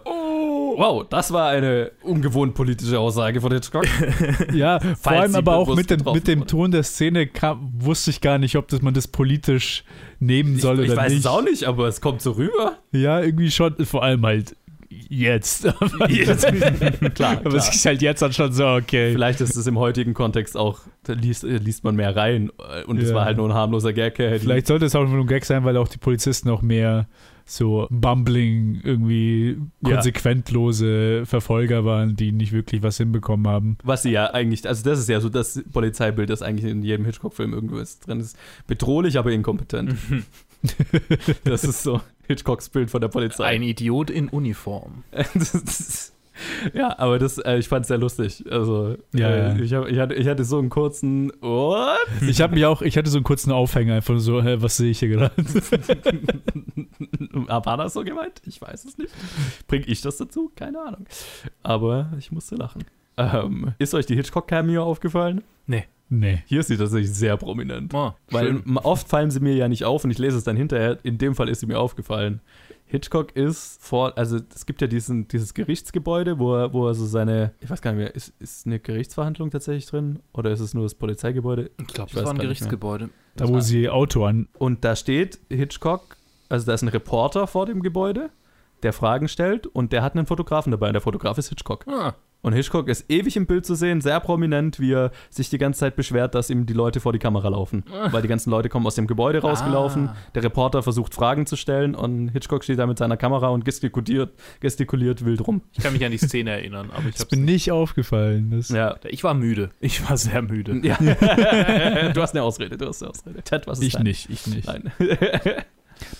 Wow, 0.78 1.04
das 1.10 1.32
war 1.32 1.48
eine 1.48 1.90
ungewohnt 2.02 2.54
politische 2.54 3.00
Aussage 3.00 3.40
von 3.40 3.52
Hitchcock. 3.52 3.84
Ja, 4.52 4.78
vor 5.00 5.10
allem 5.12 5.34
aber 5.34 5.56
auch 5.56 5.74
mit 5.74 5.90
dem, 5.90 6.02
mit 6.14 6.28
dem. 6.28 6.46
Ton 6.46 6.70
der 6.70 6.84
Szene 6.84 7.26
kam, 7.26 7.72
wusste 7.78 8.10
ich 8.10 8.20
gar 8.20 8.38
nicht, 8.38 8.54
ob 8.54 8.68
das 8.68 8.80
man 8.80 8.94
das 8.94 9.08
politisch 9.08 9.82
nehmen 10.20 10.56
soll 10.58 10.78
ich 10.78 10.84
ich 10.86 10.92
oder 10.92 11.02
weiß 11.02 11.10
nicht. 11.10 11.20
es 11.20 11.26
auch 11.26 11.42
nicht, 11.42 11.64
aber 11.64 11.88
es 11.88 12.00
kommt 12.00 12.22
so 12.22 12.30
rüber. 12.32 12.78
Ja, 12.92 13.20
irgendwie 13.20 13.50
schon, 13.50 13.74
vor 13.84 14.04
allem 14.04 14.24
halt 14.24 14.54
jetzt. 14.88 15.66
aber 15.80 16.08
klar, 17.14 17.40
aber 17.44 17.54
es 17.56 17.68
ist 17.74 17.84
halt 17.84 18.00
jetzt 18.00 18.22
dann 18.22 18.32
schon 18.32 18.52
so, 18.52 18.64
okay. 18.68 19.10
Vielleicht 19.12 19.40
ist 19.40 19.56
es 19.56 19.66
im 19.66 19.78
heutigen 19.80 20.14
Kontext 20.14 20.56
auch, 20.56 20.80
da 21.02 21.12
liest, 21.14 21.42
äh, 21.42 21.56
liest 21.58 21.82
man 21.82 21.96
mehr 21.96 22.14
rein 22.14 22.50
äh, 22.58 22.84
und 22.84 22.98
es 22.98 23.08
Ja. 23.10 23.16
war 23.16 23.24
halt 23.24 23.36
nur 23.36 23.48
ein 23.48 23.54
harmloser 23.54 23.92
Gag. 23.92 24.16
Vielleicht 24.16 24.68
sollte 24.68 24.86
es 24.86 24.94
auch 24.94 25.08
nur 25.08 25.20
ein 25.20 25.26
Gag 25.26 25.44
sein, 25.44 25.64
weil 25.64 25.76
auch 25.76 25.88
die 25.88 25.98
Polizisten 25.98 26.48
auch 26.50 26.62
mehr 26.62 27.08
so 27.50 27.86
bumbling, 27.90 28.80
irgendwie 28.84 29.56
Ja. 29.80 29.94
konsequentlose 29.94 31.24
Verfolger 31.24 31.84
waren, 31.84 32.14
die 32.14 32.30
nicht 32.32 32.52
wirklich 32.52 32.82
was 32.82 32.98
hinbekommen 32.98 33.46
haben. 33.48 33.78
Was 33.82 34.02
sie 34.02 34.10
ja 34.10 34.32
eigentlich, 34.34 34.68
also 34.68 34.84
das 34.84 34.98
ist 34.98 35.08
ja 35.08 35.20
so 35.20 35.28
das 35.30 35.62
Polizeibild, 35.72 36.28
das 36.30 36.42
eigentlich 36.42 36.70
in 36.70 36.82
jedem 36.82 37.06
Hitchcock-Film 37.06 37.52
irgendwo 37.54 37.78
ist, 37.78 38.06
drin 38.06 38.20
ist. 38.20 38.36
Bedrohlich, 38.66 39.18
aber 39.18 39.32
inkompetent. 39.32 39.94
das 41.44 41.64
ist 41.64 41.82
so 41.82 42.00
Hitchcocks 42.26 42.68
Bild 42.68 42.90
von 42.90 43.00
der 43.00 43.08
Polizei. 43.08 43.44
Ein 43.44 43.62
Idiot 43.62 44.10
in 44.10 44.28
Uniform. 44.28 45.04
Das 45.34 45.54
ist- 45.54 46.12
ja, 46.74 46.98
aber 46.98 47.18
das, 47.18 47.38
äh, 47.38 47.56
ich 47.58 47.68
fand 47.68 47.82
es 47.82 47.88
sehr 47.88 47.98
lustig. 47.98 48.44
Also, 48.50 48.96
Ja, 49.14 49.30
äh, 49.30 49.38
ja. 49.38 49.62
Ich, 49.62 49.74
hab, 49.74 49.88
ich, 49.88 49.98
hatte, 49.98 50.14
ich 50.14 50.26
hatte 50.28 50.44
so 50.44 50.58
einen 50.58 50.70
kurzen 50.70 51.32
What? 51.40 51.98
Ich 52.28 52.40
habe 52.40 52.54
mich 52.54 52.64
auch, 52.66 52.82
ich 52.82 52.96
hatte 52.96 53.10
so 53.10 53.18
einen 53.18 53.24
kurzen 53.24 53.52
Aufhänger, 53.52 53.94
einfach 53.94 54.18
so, 54.18 54.42
hä, 54.42 54.56
was 54.60 54.76
sehe 54.76 54.90
ich 54.90 54.98
hier 54.98 55.08
gerade? 55.08 55.34
War 57.32 57.76
das 57.76 57.92
so 57.92 58.04
gemeint? 58.04 58.40
Ich 58.44 58.60
weiß 58.60 58.84
es 58.84 58.98
nicht. 58.98 59.12
Bring 59.66 59.84
ich 59.86 60.00
das 60.00 60.16
dazu? 60.16 60.50
Keine 60.54 60.80
Ahnung. 60.80 61.06
Aber 61.62 62.12
ich 62.18 62.32
musste 62.32 62.56
lachen. 62.56 62.84
Ähm, 63.16 63.72
ist 63.78 63.94
euch 63.94 64.06
die 64.06 64.14
Hitchcock-Cameo 64.14 64.82
aufgefallen? 64.82 65.42
Nee. 66.10 66.42
Hier 66.46 66.60
ist 66.60 66.68
sie 66.68 66.76
tatsächlich 66.78 67.12
sehr 67.12 67.36
prominent. 67.36 67.92
Oh, 67.92 68.12
Weil 68.30 68.46
schön. 68.62 68.78
oft 68.78 69.08
fallen 69.08 69.30
sie 69.30 69.40
mir 69.40 69.54
ja 69.54 69.68
nicht 69.68 69.84
auf 69.84 70.04
und 70.04 70.10
ich 70.10 70.18
lese 70.18 70.38
es 70.38 70.44
dann 70.44 70.56
hinterher. 70.56 70.98
In 71.02 71.18
dem 71.18 71.34
Fall 71.34 71.48
ist 71.50 71.60
sie 71.60 71.66
mir 71.66 71.78
aufgefallen. 71.78 72.40
Hitchcock 72.90 73.36
ist 73.36 73.82
vor, 73.82 74.16
also 74.16 74.38
es 74.54 74.64
gibt 74.64 74.80
ja 74.80 74.86
diesen, 74.86 75.28
dieses 75.28 75.52
Gerichtsgebäude, 75.52 76.38
wo 76.38 76.54
er, 76.54 76.72
wo 76.72 76.88
er 76.88 76.94
so 76.94 77.04
seine, 77.04 77.52
ich 77.60 77.68
weiß 77.68 77.82
gar 77.82 77.92
nicht 77.92 77.98
mehr, 77.98 78.14
ist, 78.14 78.32
ist 78.38 78.66
eine 78.66 78.80
Gerichtsverhandlung 78.80 79.50
tatsächlich 79.50 79.86
drin? 79.86 80.20
Oder 80.32 80.50
ist 80.50 80.60
es 80.60 80.72
nur 80.72 80.84
das 80.84 80.94
Polizeigebäude? 80.94 81.70
ich 81.78 81.86
glaube, 81.86 82.10
das 82.12 82.24
war 82.24 82.32
ein. 82.32 82.38
Gerichtsgebäude. 82.38 83.10
Da, 83.36 83.46
wo 83.46 83.60
sie 83.60 83.90
Auto 83.90 84.24
an. 84.24 84.48
Und 84.58 84.84
da 84.84 84.96
steht 84.96 85.38
Hitchcock, 85.50 86.16
also 86.48 86.66
da 86.66 86.74
ist 86.74 86.82
ein 86.82 86.88
Reporter 86.88 87.46
vor 87.46 87.66
dem 87.66 87.82
Gebäude, 87.82 88.30
der 88.82 88.94
Fragen 88.94 89.28
stellt 89.28 89.66
und 89.66 89.92
der 89.92 90.02
hat 90.02 90.14
einen 90.14 90.26
Fotografen 90.26 90.70
dabei 90.70 90.88
und 90.88 90.94
der 90.94 91.02
Fotograf 91.02 91.36
ist 91.36 91.50
Hitchcock. 91.50 91.86
Ah, 91.88 92.14
Und 92.40 92.52
Hitchcock 92.52 92.88
ist 92.88 93.10
ewig 93.10 93.36
im 93.36 93.46
Bild 93.46 93.66
zu 93.66 93.74
sehen, 93.74 94.00
sehr 94.00 94.20
prominent, 94.20 94.78
wie 94.78 94.92
er 94.92 95.10
sich 95.28 95.50
die 95.50 95.58
ganze 95.58 95.80
Zeit 95.80 95.96
beschwert, 95.96 96.36
dass 96.36 96.50
ihm 96.50 96.66
die 96.66 96.72
Leute 96.72 97.00
vor 97.00 97.12
die 97.12 97.18
Kamera 97.18 97.48
laufen. 97.48 97.82
Weil 98.12 98.22
die 98.22 98.28
ganzen 98.28 98.50
Leute 98.50 98.68
kommen 98.68 98.86
aus 98.86 98.94
dem 98.94 99.08
Gebäude 99.08 99.40
rausgelaufen, 99.40 100.08
Ah. 100.10 100.16
der 100.36 100.44
Reporter 100.44 100.82
versucht 100.84 101.14
Fragen 101.14 101.46
zu 101.46 101.56
stellen 101.56 101.96
und 101.96 102.28
Hitchcock 102.28 102.62
steht 102.62 102.78
da 102.78 102.86
mit 102.86 102.96
seiner 102.96 103.16
Kamera 103.16 103.48
und 103.48 103.64
gestikuliert, 103.64 104.30
gestikuliert 104.60 105.24
wild 105.24 105.46
rum. 105.46 105.62
ich 105.72 105.82
kann 105.82 105.92
mich 105.92 106.04
an 106.04 106.12
die 106.12 106.18
Szene 106.18 106.50
erinnern, 106.52 106.90
aber 106.96 107.08
ich 107.08 107.16
Das 107.16 107.24
bin 107.26 107.40
nicht. 107.44 107.54
nicht 107.66 107.72
aufgefallen. 107.72 108.52
Das, 108.52 108.68
Ja. 108.68 108.94
Ich 109.04 109.24
war 109.24 109.34
müde. 109.34 109.70
Ich 109.80 110.08
war 110.08 110.16
sehr 110.16 110.40
müde. 110.42 110.80
ja. 110.86 110.96
du 112.12 112.22
hast 112.22 112.34
eine 112.36 112.42
Ausrede, 112.44 112.76
du 112.76 112.86
hast 112.86 113.02
eine 113.02 113.10
Ausrede. 113.10 113.42
Ted, 113.42 113.66
was 113.66 113.80
ist 113.80 113.84
Ich 113.86 113.92
dein? 113.94 114.04
nicht, 114.04 114.30
ich 114.30 114.46
nicht. 114.46 114.66
Nein. 114.68 114.92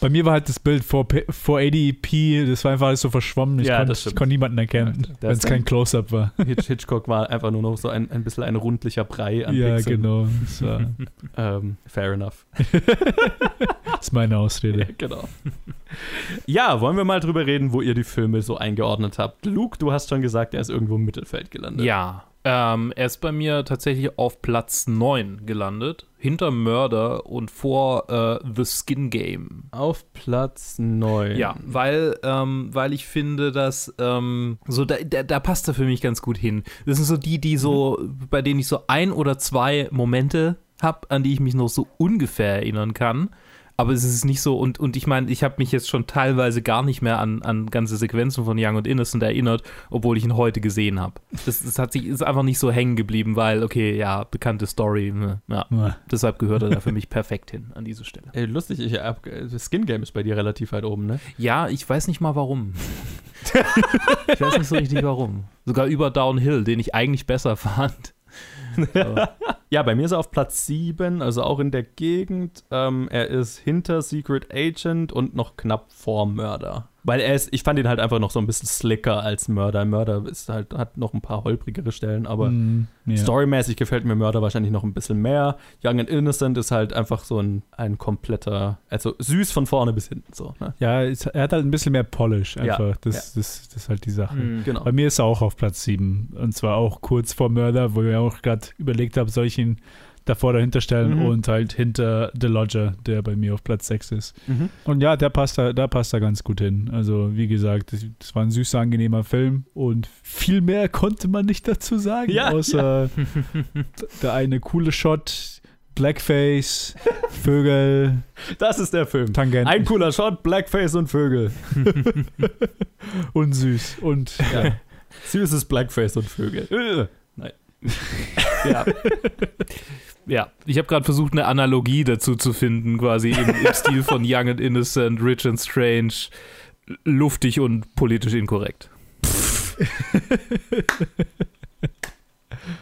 Bei 0.01 0.09
mir 0.09 0.25
war 0.25 0.33
halt 0.33 0.49
das 0.49 0.59
Bild 0.61 0.85
vor, 0.85 1.07
vor 1.31 1.59
80p, 1.59 2.47
das 2.47 2.65
war 2.65 2.73
einfach 2.73 2.89
alles 2.89 3.01
so 3.01 3.11
verschwommen. 3.11 3.59
Ich, 3.61 3.67
Ja, 3.69 3.79
konnte, 3.79 3.93
das 3.93 4.07
ich 4.07 4.15
konnte 4.15 4.29
niemanden 4.29 4.59
erkennen, 4.59 5.07
Ja, 5.09 5.15
wenn 5.23 5.31
es 5.33 5.43
kein 5.43 5.59
ein- 5.61 5.65
Close-Up 5.65 6.13
war. 6.13 6.33
Hitch- 6.39 6.67
Hitchcock 6.67 7.09
war 7.09 7.31
einfach 7.31 7.51
nur 7.51 7.63
noch 7.63 7.77
so 7.77 7.89
ein, 7.89 8.11
ein 8.11 8.25
bisschen 8.25 8.45
ein 8.45 8.57
rundlicher 8.57 9.05
Brei 9.05 9.47
an 9.47 9.55
Ja, 9.57 9.75
Pixeln. 9.77 10.03
genau. 10.03 10.27
War, 10.61 10.81
Ähm, 11.59 11.77
fair 11.87 12.13
enough. 12.13 12.47
das 12.57 14.01
ist 14.03 14.13
meine 14.13 14.39
Ausrede. 14.39 14.87
genau. 14.99 15.29
Ja, 16.47 16.81
wollen 16.81 16.97
wir 16.97 17.05
mal 17.05 17.21
drüber 17.21 17.47
reden, 17.47 17.73
wo 17.73 17.81
ihr 17.81 17.95
die 17.95 18.05
Filme 18.05 18.43
so 18.43 18.57
eingeordnet 18.57 19.19
habt. 19.19 19.47
Luke, 19.47 19.79
du 19.79 19.93
hast 19.93 20.09
schon 20.09 20.23
gesagt, 20.23 20.55
er 20.55 20.61
ist 20.61 20.71
irgendwo 20.71 20.97
im 20.97 21.05
Mittelfeld 21.05 21.51
gelandet. 21.51 21.85
Ja. 21.87 22.25
Ähm, 22.45 22.93
er 22.95 23.07
ist 23.07 23.19
bei 23.19 23.33
mir 23.33 23.65
tatsächlich 23.65 24.19
auf 24.19 24.41
Platz 24.41 24.87
9 24.87 25.45
gelandet. 25.45 26.07
Hinter 26.19 26.51
Mörder 26.51 27.27
und 27.27 27.51
vor 27.51 28.09
äh, 28.11 28.39
The 28.57 28.65
Skin 28.65 29.11
Game. 29.11 29.65
Auf 29.71 30.13
Platz 30.13 30.79
9. 30.79 31.37
Ja, 31.37 31.57
weil, 31.65 32.19
ähm, 32.23 32.71
weil 32.73 32.93
ich 32.93 33.07
finde, 33.07 33.53
dass 33.53 33.95
ähm, 33.99 34.59
so 34.67 34.85
da, 34.85 34.97
da, 35.05 35.23
da 35.23 35.41
passt 35.41 35.69
er 35.69 35.75
für 35.75 35.85
mich 35.85 36.01
ganz 36.01 36.23
gut 36.23 36.39
hin. 36.39 36.65
Das 36.87 36.97
sind 36.97 37.07
so 37.07 37.17
die, 37.17 37.41
die 37.41 37.57
so, 37.57 37.99
bei 38.31 38.43
denen 38.43 38.61
ich 38.61 38.69
so 38.69 38.81
ein 38.87 39.13
oder 39.13 39.39
zwei 39.39 39.89
Momente 39.91 40.57
habe, 40.81 41.11
an 41.11 41.23
die 41.23 41.33
ich 41.33 41.41
mich 41.41 41.55
noch 41.55 41.69
so 41.69 41.87
ungefähr 41.99 42.57
erinnern 42.57 42.95
kann. 42.95 43.31
Aber 43.81 43.93
es 43.93 44.03
ist 44.03 44.25
nicht 44.25 44.43
so, 44.43 44.59
und, 44.59 44.81
und 44.81 44.97
ich 44.97 45.07
meine, 45.07 45.31
ich 45.31 45.45
habe 45.45 45.55
mich 45.59 45.71
jetzt 45.71 45.89
schon 45.89 46.09
teilweise 46.09 46.63
gar 46.63 46.83
nicht 46.83 47.01
mehr 47.01 47.21
an, 47.21 47.43
an 47.43 47.67
ganze 47.67 47.97
Sequenzen 47.97 48.45
von 48.45 48.59
Young 48.59 48.75
und 48.75 48.89
Innocent 48.89 49.23
erinnert, 49.23 49.63
obwohl 49.89 50.19
ich 50.19 50.25
ihn 50.25 50.37
heute 50.37 50.61
gesehen 50.61 50.99
habe. 50.99 51.15
Das, 51.47 51.63
das 51.63 51.79
hat 51.79 51.93
sich, 51.93 52.05
ist 52.05 52.25
einfach 52.25 52.43
nicht 52.43 52.59
so 52.59 52.73
hängen 52.73 52.97
geblieben, 52.97 53.37
weil, 53.37 53.63
okay, 53.63 53.97
ja, 53.97 54.25
bekannte 54.25 54.67
Story, 54.67 55.13
ne, 55.15 55.43
ja. 55.47 55.65
Ja. 55.71 55.97
Deshalb 56.11 56.41
gehört 56.41 56.65
er 56.65 56.71
da 56.71 56.81
für 56.81 56.91
mich 56.91 57.09
perfekt 57.09 57.53
hin 57.53 57.71
an 57.77 57.85
diese 57.85 58.05
Stelle. 58.05 58.27
Ey, 58.33 58.47
lustig, 58.47 58.81
ich 58.81 58.95
hab, 58.95 59.23
das 59.23 59.71
Skin 59.71 59.87
Game 59.87 60.03
ist 60.03 60.11
bei 60.11 60.25
dir 60.25 60.37
relativ 60.37 60.73
weit 60.73 60.85
oben, 60.85 61.07
ne? 61.07 61.21
Ja, 61.37 61.69
ich 61.69 61.89
weiß 61.89 62.09
nicht 62.09 62.21
mal 62.21 62.35
warum. 62.35 62.73
ich 64.27 64.41
weiß 64.41 64.59
nicht 64.59 64.69
so 64.69 64.75
richtig 64.75 65.05
warum. 65.05 65.45
Sogar 65.67 65.87
über 65.87 66.11
Downhill, 66.11 66.65
den 66.65 66.81
ich 66.81 66.97
eigentlich 66.97 67.27
besser 67.27 67.57
fand. 67.57 68.13
Aber, 68.95 69.37
Ja, 69.71 69.83
bei 69.83 69.95
mir 69.95 70.07
ist 70.07 70.13
er 70.13 70.19
auf 70.19 70.31
Platz 70.31 70.67
7, 70.67 71.21
also 71.23 71.43
auch 71.43 71.59
in 71.61 71.71
der 71.71 71.83
Gegend. 71.83 72.65
Ähm, 72.71 73.09
er 73.11 73.29
ist 73.29 73.59
hinter 73.59 74.01
Secret 74.03 74.47
Agent 74.53 75.13
und 75.13 75.35
noch 75.35 75.57
knapp 75.57 75.93
vor 75.93 76.27
Mörder. 76.27 76.89
Weil 77.05 77.21
er 77.21 77.35
ist, 77.35 77.49
ich 77.55 77.63
fand 77.63 77.79
ihn 77.79 77.89
halt 77.89 78.01
einfach 78.01 78.19
noch 78.19 78.31
so 78.31 78.39
ein 78.39 78.47
bisschen 78.47 78.67
slicker 78.67 79.23
als 79.23 79.49
Mörder. 79.49 79.85
Mörder 79.87 80.25
ist 80.27 80.49
halt, 80.51 80.75
hat 80.75 80.99
noch 80.99 81.15
ein 81.15 81.23
paar 81.23 81.45
holprigere 81.45 81.91
Stellen, 81.93 82.27
aber 82.27 82.51
Mm, 82.51 82.87
ja. 83.07 83.17
storymäßig 83.17 83.77
gefällt 83.77 84.05
mir 84.05 84.15
Mörder 84.15 84.43
wahrscheinlich 84.43 84.73
noch 84.73 84.85
ein 84.85 84.93
bisschen 84.93 85.23
mehr. 85.23 85.57
Young 85.83 86.01
and 86.01 86.11
Innocent 86.11 86.59
ist 86.59 86.71
halt 86.71 86.93
einfach 86.93 87.25
so 87.25 87.41
ein, 87.41 87.63
ein 87.71 87.97
kompletter, 87.97 88.79
also 88.91 89.15
süß 89.19 89.53
von 89.53 89.65
vorne 89.67 89.95
bis 89.95 90.09
hinten 90.09 90.33
so. 90.35 90.55
Ne? 90.61 90.75
Ja, 90.81 91.03
es, 91.03 91.25
er 91.25 91.45
hat 91.45 91.53
halt 91.55 91.65
ein 91.65 91.71
bisschen 91.71 91.93
mehr 91.93 92.03
Polish 92.03 92.57
Ja, 92.57 92.77
einfach. 92.77 92.97
Das, 92.99 93.33
das, 93.33 93.69
das 93.69 93.77
ist 93.85 93.89
halt 93.89 94.05
die 94.05 94.11
Sache. 94.11 94.37
hm. 94.37 94.63
Genau. 94.65 94.85
Bei 94.85 94.93
mir 94.93 95.07
ist 95.07 95.19
er 95.19 95.25
auch 95.25 95.41
auf 95.41 95.57
Platz 95.57 95.85
7. 95.85 96.35
Und 96.39 96.53
zwar 96.53 96.77
auch 96.77 97.01
kurz 97.01 97.33
vor 97.33 97.49
Mörder, 97.49 97.95
wo 97.95 98.03
ich 98.03 98.17
auch 98.17 98.43
gerade 98.43 98.67
überlegt 98.77 99.17
habe, 99.17 99.31
soll 99.31 99.47
ich 99.47 99.57
ihn 99.59 99.77
davor 100.25 100.53
dahinter 100.53 100.83
stellen 100.83 101.21
Mhm. 101.21 101.25
und 101.25 101.49
halt 101.49 101.73
hinter 101.73 102.31
The 102.39 102.49
Lodger, 102.49 102.95
der 103.07 103.23
bei 103.23 103.35
mir 103.35 103.55
auf 103.55 103.65
Platz 103.65 103.87
6 103.87 104.13
ist. 104.13 104.35
Mhm. 104.47 104.69
Und 104.85 105.01
ja, 105.03 105.17
der 105.17 105.31
passt 105.31 105.57
da, 105.57 105.73
da 105.73 105.87
passt 105.87 106.13
da 106.13 106.19
ganz 106.19 106.45
gut 106.45 106.61
hin. 106.61 106.91
Also, 106.93 107.35
wie 107.35 107.49
gesagt, 107.49 107.95
das, 107.95 108.05
das 108.19 108.35
war 108.35 108.43
ein 108.43 108.51
süßer, 108.51 108.79
angenehmer 108.79 109.25
Film 109.25 109.65
und 109.73 110.07
viel 110.23 110.61
mehr 110.61 110.91
konnte 110.91 111.29
man 111.29 111.47
nicht 111.47 111.67
dazu 111.67 111.97
sagen, 111.97 112.31
Ja, 112.31 112.51
außer 112.51 113.09
der 114.23 114.33
eine 114.35 114.61
coole 114.61 114.93
Shot, 114.93 115.63
Blackface, 115.95 116.95
Vögel, 117.43 118.19
Das 118.59 118.79
ist 118.79 118.93
der 118.93 119.07
Film. 119.07 119.33
Tangenten 119.33 119.67
Ein 119.67 119.87
cooler 119.87 120.13
Shot, 120.13 120.43
Blackface 120.43 120.95
und 120.95 121.07
Vögel. 121.09 121.51
und 123.33 123.53
süß. 123.55 123.97
Und 124.03 124.37
Ja. 124.53 124.77
Süßes 125.27 125.65
Blackface 125.65 126.17
und 126.19 126.27
Vögel. 126.29 127.09
Ja. 128.65 128.85
ja, 130.27 130.51
ich 130.67 130.79
habe 130.79 130.89
gerade 130.89 131.05
versucht, 131.05 131.33
eine 131.33 131.47
Analogie 131.47 132.05
dazu 132.05 132.37
zu 132.37 132.53
finden, 132.53 132.99
quasi 132.99 133.31
im, 133.31 133.49
im 133.49 133.73
Stil 133.73 134.03
von 134.03 134.23
Young 134.27 134.49
and 134.49 134.61
Innocent, 134.61 135.23
Rich 135.23 135.47
and 135.47 135.61
Strange, 135.61 136.15
luftig 137.05 137.61
und 137.61 137.95
politisch 137.95 138.35
inkorrekt. 138.35 138.91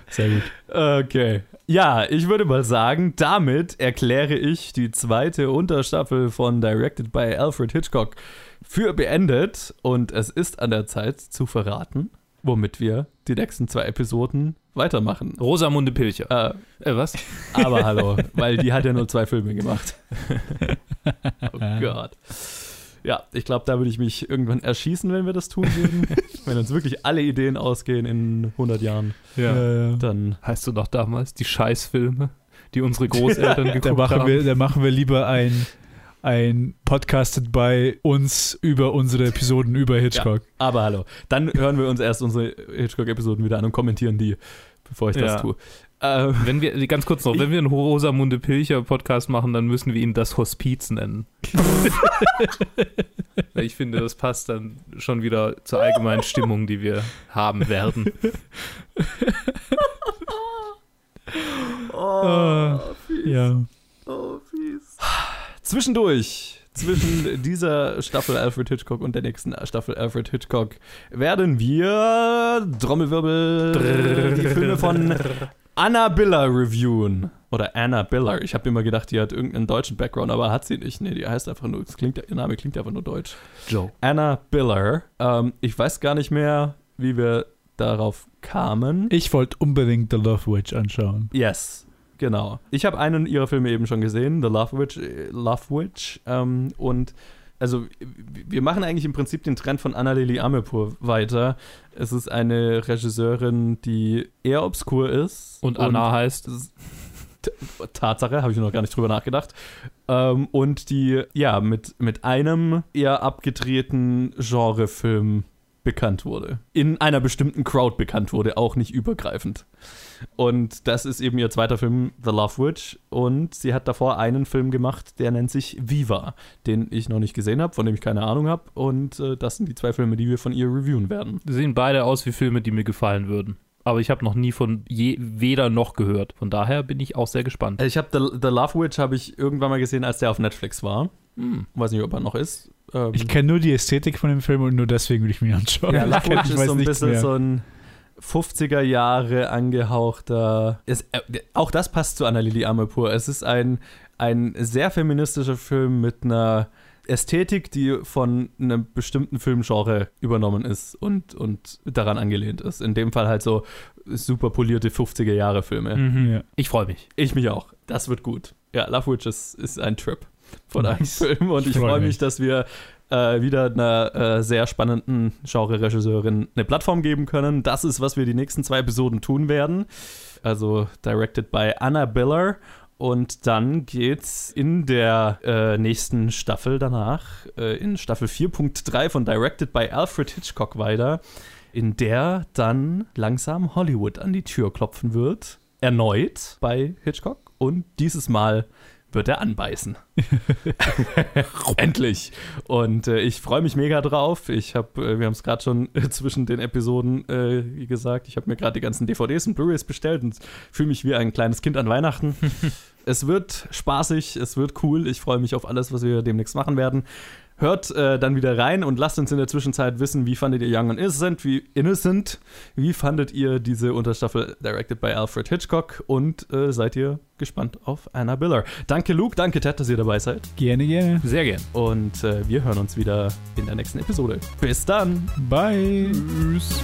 sehr 0.09 0.29
gut. 0.31 0.43
Okay. 0.69 1.43
Ja, 1.69 2.05
ich 2.09 2.29
würde 2.29 2.45
mal 2.45 2.63
sagen, 2.63 3.15
damit 3.17 3.81
erkläre 3.81 4.37
ich 4.37 4.73
die 4.73 4.93
zweite 4.93 5.51
Unterstaffel 5.51 6.31
von 6.31 6.61
Directed 6.61 7.11
by 7.11 7.35
Alfred 7.35 7.73
Hitchcock 7.73 8.15
für 8.63 8.95
beendet 8.95 9.75
und 9.83 10.13
es 10.13 10.31
ist 10.31 10.61
an 10.61 10.71
der 10.71 10.87
Zeit 10.87 11.21
zu 11.21 11.45
verraten, 11.45 12.11
womit 12.45 12.79
wir 12.79 13.09
die 13.27 13.35
nächsten 13.35 13.67
zwei 13.67 13.83
Episoden 13.83 14.55
weitermachen. 14.77 15.35
Rosamunde 15.41 15.93
Pilcher. 15.93 16.31
Äh, 16.81 16.91
Äh, 16.91 16.97
was? 16.97 17.15
aber 17.55 17.85
hallo, 17.85 18.17
weil 18.35 18.57
die 18.59 18.73
hat 18.73 18.85
ja 18.85 18.93
nur 18.93 19.09
zwei 19.09 19.27
Filme 19.27 19.55
gemacht. 19.55 19.95
Oh 21.53 21.59
Gott. 21.81 22.11
Ja, 23.05 23.23
ich 23.33 23.45
glaube, 23.45 23.65
da 23.65 23.79
würde 23.79 23.89
ich 23.89 23.99
mich 23.99 24.29
irgendwann 24.29 24.61
erschießen, 24.61 25.13
wenn 25.13 25.25
wir 25.27 25.33
das 25.33 25.49
tun 25.49 25.65
würden. 25.77 26.07
wenn 26.45 26.59
uns 26.59 26.71
wirklich 26.73 27.07
alle 27.07 27.23
Ideen 27.23 27.57
ausgehen 27.57 28.05
in 28.07 28.47
100 28.53 28.83
Jahren, 28.83 29.15
Ja. 29.37 29.93
dann 29.97 30.37
Heißt 30.45 30.67
du 30.67 30.73
noch 30.73 30.89
damals 30.89 31.33
die 31.35 31.45
Scheißfilme, 31.45 32.31
die 32.75 32.81
unsere 32.81 33.07
Großeltern 33.09 33.67
geguckt 33.67 33.85
Da 33.87 33.93
machen, 33.95 34.19
haben? 34.21 34.27
wir, 34.27 34.43
da 34.43 34.57
machen 34.57 34.83
wir 34.83 34.91
lieber 34.91 35.29
ein, 35.29 35.67
ein 36.27 36.75
Podcasted 36.85 37.53
bei 37.53 37.99
uns 38.03 38.59
über 38.61 38.93
unsere 38.93 39.27
Episoden 39.29 39.77
über 39.77 39.97
Hitchcock. 40.01 40.43
Ja, 40.43 40.51
aber 40.59 40.83
hallo. 40.83 41.05
Dann 41.29 41.53
hören 41.55 41.79
wir 41.79 41.87
uns 41.89 42.01
erst 42.01 42.21
unsere 42.21 42.53
Hitchcock-Episoden 42.75 43.45
wieder 43.45 43.59
an 43.59 43.65
und 43.65 43.71
kommentieren 43.71 44.19
die, 44.19 44.37
bevor 44.89 45.11
ich 45.11 45.17
das 45.17 45.35
Ja. 45.35 45.41
tue. 45.41 45.55
Ähm, 46.01 46.35
Wenn 46.45 46.61
wir, 46.61 46.87
ganz 46.89 47.07
kurz 47.07 47.25
noch, 47.25 47.39
wenn 47.39 47.53
wir 47.53 47.59
einen 47.59 47.69
Rosamunde 47.69 48.41
Pilcher 48.41 48.83
Podcast 48.83 49.29
machen, 49.29 49.53
dann 49.53 49.67
müssen 49.69 49.95
wir 49.95 50.03
ihn 50.03 50.15
das 50.15 50.37
Hospiz 50.37 50.91
nennen. 50.91 51.27
Ich 53.55 53.75
finde, 53.75 54.01
das 54.01 54.15
passt 54.15 54.49
dann 54.49 54.79
schon 54.99 55.23
wieder 55.23 55.63
zur 55.65 55.81
allgemeinen 55.81 56.23
Stimmung, 56.23 56.67
die 56.67 56.81
wir 56.83 57.03
haben 57.31 57.69
werden. 57.69 58.13
Ah, 61.93 62.81
ja. 63.25 63.65
Zwischendurch, 65.67 66.61
zwischen 66.75 67.43
dieser 67.43 68.01
Staffel 68.01 68.37
Alfred 68.37 68.69
Hitchcock 68.69 69.01
und 69.01 69.17
der 69.17 69.23
nächsten 69.23 69.53
Staffel 69.65 69.97
Alfred 69.97 70.29
Hitchcock, 70.29 70.77
werden 71.11 71.59
wir 71.59 72.65
Trommelwirbel 72.79 74.35
die 74.37 74.47
Filme 74.47 74.77
von 74.77 75.13
Anna 75.75 76.09
Biller 76.09 76.45
reviewen. 76.45 77.33
Oder 77.51 77.75
Anna 77.75 78.05
Biller. 78.05 78.41
Ich 78.43 78.55
habe 78.55 78.69
immer 78.69 78.85
gedacht, 78.85 79.11
die 79.11 79.19
hat 79.19 79.33
irgendeinen 79.33 79.67
deutschen 79.67 79.97
Background, 79.97 80.31
aber 80.31 80.53
hat 80.53 80.65
sie 80.65 80.79
nicht. 80.79 81.01
Nee, 81.01 81.15
die 81.15 81.27
heißt 81.27 81.49
einfach 81.49 81.67
nur, 81.67 81.85
klingt, 81.85 82.19
ihr 82.19 82.37
Name 82.37 82.55
klingt 82.55 82.79
einfach 82.79 82.93
nur 82.93 83.03
deutsch. 83.03 83.35
Joe. 83.67 83.91
Anna 84.01 84.39
Biller. 84.53 85.03
Ähm, 85.19 85.53
ich 85.61 85.77
weiß 85.77 85.99
gar 85.99 86.15
nicht 86.15 86.31
mehr, 86.31 86.77
wie 86.97 87.17
wir 87.17 87.47
darauf 87.77 88.29
kamen. 88.41 89.09
Ich 89.11 89.33
wollte 89.33 89.57
unbedingt 89.59 90.13
The 90.13 90.17
Love 90.17 90.47
Witch 90.47 90.73
anschauen. 90.75 91.29
Yes, 91.33 91.86
genau. 92.19 92.61
Ich 92.71 92.85
habe 92.85 92.99
einen 92.99 93.27
ihrer 93.27 93.47
Filme 93.47 93.71
eben 93.71 93.87
schon 93.87 94.01
gesehen, 94.01 94.43
The 94.43 94.49
Love 94.49 94.79
Witch. 94.79 95.01
Love 95.31 95.63
Witch 95.71 96.21
ähm, 96.27 96.69
und 96.77 97.15
also 97.59 97.87
wir 97.99 98.61
machen 98.61 98.85
eigentlich 98.85 99.07
im 99.07 99.15
Prinzip 99.15 99.43
den 99.45 99.57
Trend 99.57 99.81
von 99.81 99.95
Anna-Lili 99.95 100.41
Amirpour 100.41 100.97
weiter. 101.01 101.57
Es 101.95 102.13
ist 102.13 102.31
eine 102.31 102.87
Regisseurin, 102.87 103.81
die 103.81 104.29
eher 104.43 104.63
obskur 104.63 105.09
ist. 105.09 105.59
Und 105.63 105.79
Anna 105.79 106.13
heißt. 106.13 106.51
T- 107.41 107.51
Tatsache, 107.95 108.43
habe 108.43 108.53
ich 108.53 108.59
noch 108.59 108.73
gar 108.73 108.83
nicht 108.83 108.95
drüber 108.95 109.09
nachgedacht. 109.09 109.55
Ähm, 110.09 110.49
und 110.53 110.91
die, 110.91 111.23
ja, 111.33 111.61
mit, 111.61 111.95
mit 111.99 112.25
einem 112.25 112.83
eher 112.93 113.23
abgedrehten 113.23 114.35
Genrefilm 114.37 115.45
bekannt 115.87 116.25
wurde. 116.25 116.59
In 116.73 117.01
einer 117.01 117.21
bestimmten 117.21 117.63
Crowd 117.63 117.97
bekannt 117.97 118.33
wurde, 118.33 118.57
auch 118.57 118.75
nicht 118.75 118.91
übergreifend. 118.91 119.67
Und 120.35 120.89
das 120.89 121.07
ist 121.07 121.21
eben 121.21 121.39
ihr 121.39 121.49
zweiter 121.49 121.79
Film, 121.79 122.11
The 122.25 122.31
Love 122.31 122.59
Witch. 122.59 122.99
Und 123.09 123.55
sie 123.55 123.73
hat 123.73 123.87
davor 123.87 124.19
einen 124.19 124.47
Film 124.47 124.73
gemacht, 124.73 125.21
der 125.21 125.31
nennt 125.31 125.49
sich 125.49 125.79
Viva, 125.81 126.35
den 126.67 126.89
ich 126.91 127.09
noch 127.09 127.21
nicht 127.21 127.35
gesehen 127.35 127.63
habe, 127.63 127.73
von 127.73 127.87
dem 127.87 127.95
ich 127.95 128.01
keine 128.01 128.25
Ahnung 128.25 128.49
habe. 128.49 128.65
Und 128.75 129.21
äh, 129.21 129.37
das 129.37 129.59
sind 129.59 129.69
die 129.69 129.77
zwei 129.77 129.93
Filme, 129.93 130.17
die 130.17 130.29
wir 130.29 130.39
von 130.39 130.51
ihr 130.51 130.67
reviewen 130.67 131.09
werden. 131.09 131.41
Sie 131.47 131.55
sehen 131.55 131.75
beide 131.75 132.03
aus 132.03 132.27
wie 132.27 132.33
Filme, 132.33 132.61
die 132.61 132.73
mir 132.73 132.85
gefallen 132.85 133.29
würden. 133.29 133.57
Aber 133.85 134.01
ich 134.01 134.11
habe 134.11 134.25
noch 134.25 134.35
nie 134.35 134.51
von 134.51 134.85
je, 134.89 135.17
weder 135.21 135.71
noch 135.71 135.93
gehört. 135.93 136.35
Von 136.37 136.51
daher 136.51 136.83
bin 136.83 136.99
ich 136.99 137.15
auch 137.15 137.29
sehr 137.29 137.45
gespannt. 137.45 137.81
Ich 137.81 137.97
habe 137.97 138.09
The, 138.11 138.39
The 138.43 138.49
Love 138.49 138.81
Witch 138.81 138.99
habe 138.99 139.15
ich 139.15 139.39
irgendwann 139.39 139.71
mal 139.71 139.79
gesehen, 139.79 140.03
als 140.03 140.19
der 140.19 140.33
auf 140.33 140.41
Netflix 140.41 140.83
war. 140.83 141.11
Hm. 141.37 141.67
Weiß 141.75 141.93
nicht, 141.93 142.03
ob 142.03 142.13
er 142.13 142.19
noch 142.19 142.35
ist. 142.35 142.73
Ähm, 142.95 143.13
Ich 143.15 143.27
kenne 143.29 143.49
nur 143.49 143.59
die 143.61 143.73
Ästhetik 143.73 144.19
von 144.19 144.31
dem 144.31 144.41
Film 144.41 144.63
und 144.63 144.75
nur 144.75 144.87
deswegen 144.87 145.25
will 145.25 145.31
ich 145.31 145.43
mir 145.43 145.57
anschauen. 145.57 145.95
Ja, 145.95 146.05
Love 146.05 146.27
Witch 146.31 146.45
ich 146.47 146.55
ist 146.55 146.65
so 146.67 146.73
ein 146.73 146.85
bisschen 146.85 147.11
mehr. 147.11 147.21
so 147.21 147.33
ein 147.33 147.63
50er 148.21 148.81
Jahre 148.81 149.51
angehauchter. 149.51 150.81
Ist, 150.87 151.07
äh, 151.13 151.21
auch 151.55 151.71
das 151.71 151.91
passt 151.91 152.17
zu 152.19 152.27
Annalili 152.27 152.65
Amirpour. 152.65 153.13
Es 153.13 153.29
ist 153.29 153.45
ein, 153.45 153.79
ein 154.19 154.55
sehr 154.59 154.91
feministischer 154.91 155.57
Film 155.57 156.01
mit 156.01 156.25
einer 156.25 156.69
Ästhetik, 157.07 157.71
die 157.71 157.99
von 158.03 158.51
einem 158.59 158.87
bestimmten 158.95 159.39
Filmgenre 159.39 160.09
übernommen 160.21 160.65
ist 160.65 160.95
und, 160.97 161.35
und 161.35 161.79
daran 161.85 162.19
angelehnt 162.19 162.61
ist. 162.61 162.81
In 162.81 162.95
dem 162.95 163.13
Fall 163.13 163.29
halt 163.29 163.43
so 163.43 163.65
super 164.07 164.51
polierte 164.51 164.89
50er 164.89 165.33
Jahre 165.33 165.63
Filme. 165.63 165.97
Mhm. 165.97 166.33
Ja. 166.33 166.45
Ich 166.57 166.69
freue 166.69 166.87
mich. 166.87 167.09
Ich 167.17 167.35
mich 167.35 167.49
auch. 167.49 167.73
Das 167.87 168.09
wird 168.09 168.23
gut. 168.23 168.55
Ja, 168.75 168.89
Love 168.89 169.13
Witch 169.13 169.27
ist, 169.27 169.55
ist 169.55 169.79
ein 169.79 169.97
Trip 169.97 170.27
von 170.69 170.83
Nice. 170.85 171.23
einem 171.23 171.37
Film 171.37 171.51
und 171.51 171.61
Ich 171.63 171.69
ich 171.69 171.73
freu 171.79 171.89
freue 171.89 172.01
mich, 172.01 172.09
mich. 172.09 172.19
dass 172.19 172.41
wir 172.41 172.67
äh, 173.11 173.41
wieder 173.41 173.67
einer 173.67 174.15
äh, 174.15 174.43
sehr 174.43 174.67
spannenden 174.67 175.33
Genre-Regisseurin 175.45 176.49
eine 176.55 176.65
Plattform 176.65 177.03
geben 177.03 177.27
können. 177.27 177.63
Das 177.63 177.85
ist, 177.85 178.01
was 178.01 178.17
wir 178.17 178.25
die 178.27 178.35
nächsten 178.35 178.65
zwei 178.65 178.79
Episoden 178.79 179.21
tun 179.21 179.49
werden. 179.49 179.87
Also 180.43 180.89
directed 181.05 181.51
by 181.51 181.73
Anna 181.79 182.05
Biller. 182.07 182.57
Und 182.99 183.47
dann 183.47 183.85
geht's 183.85 184.51
in 184.51 184.87
der 184.87 185.39
äh, 185.45 185.77
nächsten 185.77 186.31
Staffel 186.31 186.79
danach, 186.79 187.25
äh, 187.59 187.77
in 187.77 187.99
Staffel 187.99 188.27
4.3 188.27 189.11
von 189.11 189.27
Directed 189.27 189.71
by 189.75 189.91
Alfred 189.91 190.31
Hitchcock 190.31 190.79
weiter, 190.79 191.21
in 191.75 191.97
der 191.99 192.47
dann 192.55 193.05
langsam 193.15 193.75
Hollywood 193.75 194.19
an 194.19 194.33
die 194.33 194.43
Tür 194.45 194.73
klopfen 194.73 195.13
wird. 195.13 195.59
Erneut 195.83 196.57
bei 196.61 196.95
Hitchcock. 197.05 197.51
Und 197.59 197.85
dieses 197.99 198.31
Mal 198.31 198.67
wird 199.17 199.29
er 199.29 199.41
anbeißen. 199.41 199.97
Endlich. 201.77 202.33
Und 202.69 203.09
äh, 203.09 203.19
ich 203.19 203.41
freue 203.41 203.63
mich 203.63 203.75
mega 203.75 204.01
drauf. 204.01 204.49
Ich 204.49 204.77
habe, 204.77 205.03
äh, 205.03 205.19
wir 205.19 205.27
haben 205.27 205.33
es 205.33 205.43
gerade 205.43 205.63
schon 205.63 205.89
äh, 205.95 206.09
zwischen 206.09 206.47
den 206.47 206.61
Episoden 206.61 207.29
äh, 207.29 207.87
gesagt, 207.87 208.29
ich 208.29 208.37
habe 208.37 208.49
mir 208.49 208.57
gerade 208.57 208.75
die 208.75 208.81
ganzen 208.81 209.07
DVDs 209.07 209.47
und 209.49 209.55
Blu-rays 209.55 209.85
bestellt 209.85 210.23
und 210.23 210.39
fühle 210.71 210.89
mich 210.89 211.05
wie 211.05 211.15
ein 211.15 211.33
kleines 211.33 211.63
Kind 211.63 211.77
an 211.77 211.89
Weihnachten. 211.89 212.37
es 213.07 213.27
wird 213.27 213.67
spaßig, 213.71 214.37
es 214.37 214.57
wird 214.57 214.83
cool. 214.85 215.09
Ich 215.09 215.21
freue 215.21 215.39
mich 215.39 215.55
auf 215.55 215.67
alles, 215.67 215.93
was 215.93 216.03
wir 216.03 216.23
demnächst 216.23 216.55
machen 216.55 216.77
werden. 216.77 217.05
Hört 217.59 217.91
äh, 217.91 218.19
dann 218.19 218.37
wieder 218.37 218.59
rein 218.59 218.85
und 218.85 218.99
lasst 218.99 219.19
uns 219.19 219.33
in 219.33 219.39
der 219.39 219.47
Zwischenzeit 219.47 219.99
wissen, 219.99 220.27
wie 220.27 220.37
fandet 220.37 220.61
ihr 220.63 220.69
Young 220.79 220.91
and 220.91 220.99
Innocent, 220.99 221.45
wie 221.45 221.65
Innocent, 221.75 222.39
wie 222.75 222.93
fandet 222.93 223.33
ihr 223.33 223.59
diese 223.61 223.95
Unterstaffel 223.95 224.57
directed 224.61 225.01
by 225.01 225.09
Alfred 225.13 225.49
Hitchcock 225.49 226.05
und 226.07 226.53
äh, 226.53 226.71
seid 226.73 226.97
ihr 226.97 227.19
gespannt 227.39 227.79
auf 227.85 228.11
Anna 228.13 228.37
Biller. 228.37 228.65
Danke 228.87 229.13
Luke, 229.15 229.37
danke 229.37 229.61
Ted, 229.61 229.81
dass 229.81 229.89
ihr 229.89 229.97
dabei 229.97 230.19
seid 230.19 230.43
Gerne, 230.57 230.87
gerne. 230.87 231.21
Sehr 231.25 231.45
gern. 231.45 231.61
und 231.73 232.23
äh, 232.25 232.47
wir 232.47 232.63
hören 232.63 232.79
uns 232.79 232.97
wieder 232.97 233.29
in 233.57 233.67
der 233.67 233.75
nächsten 233.75 233.99
Episode. 234.01 234.39
Bis 234.61 234.85
dann! 234.85 235.27
Bye. 235.49 236.11
Tschüss. 236.13 236.81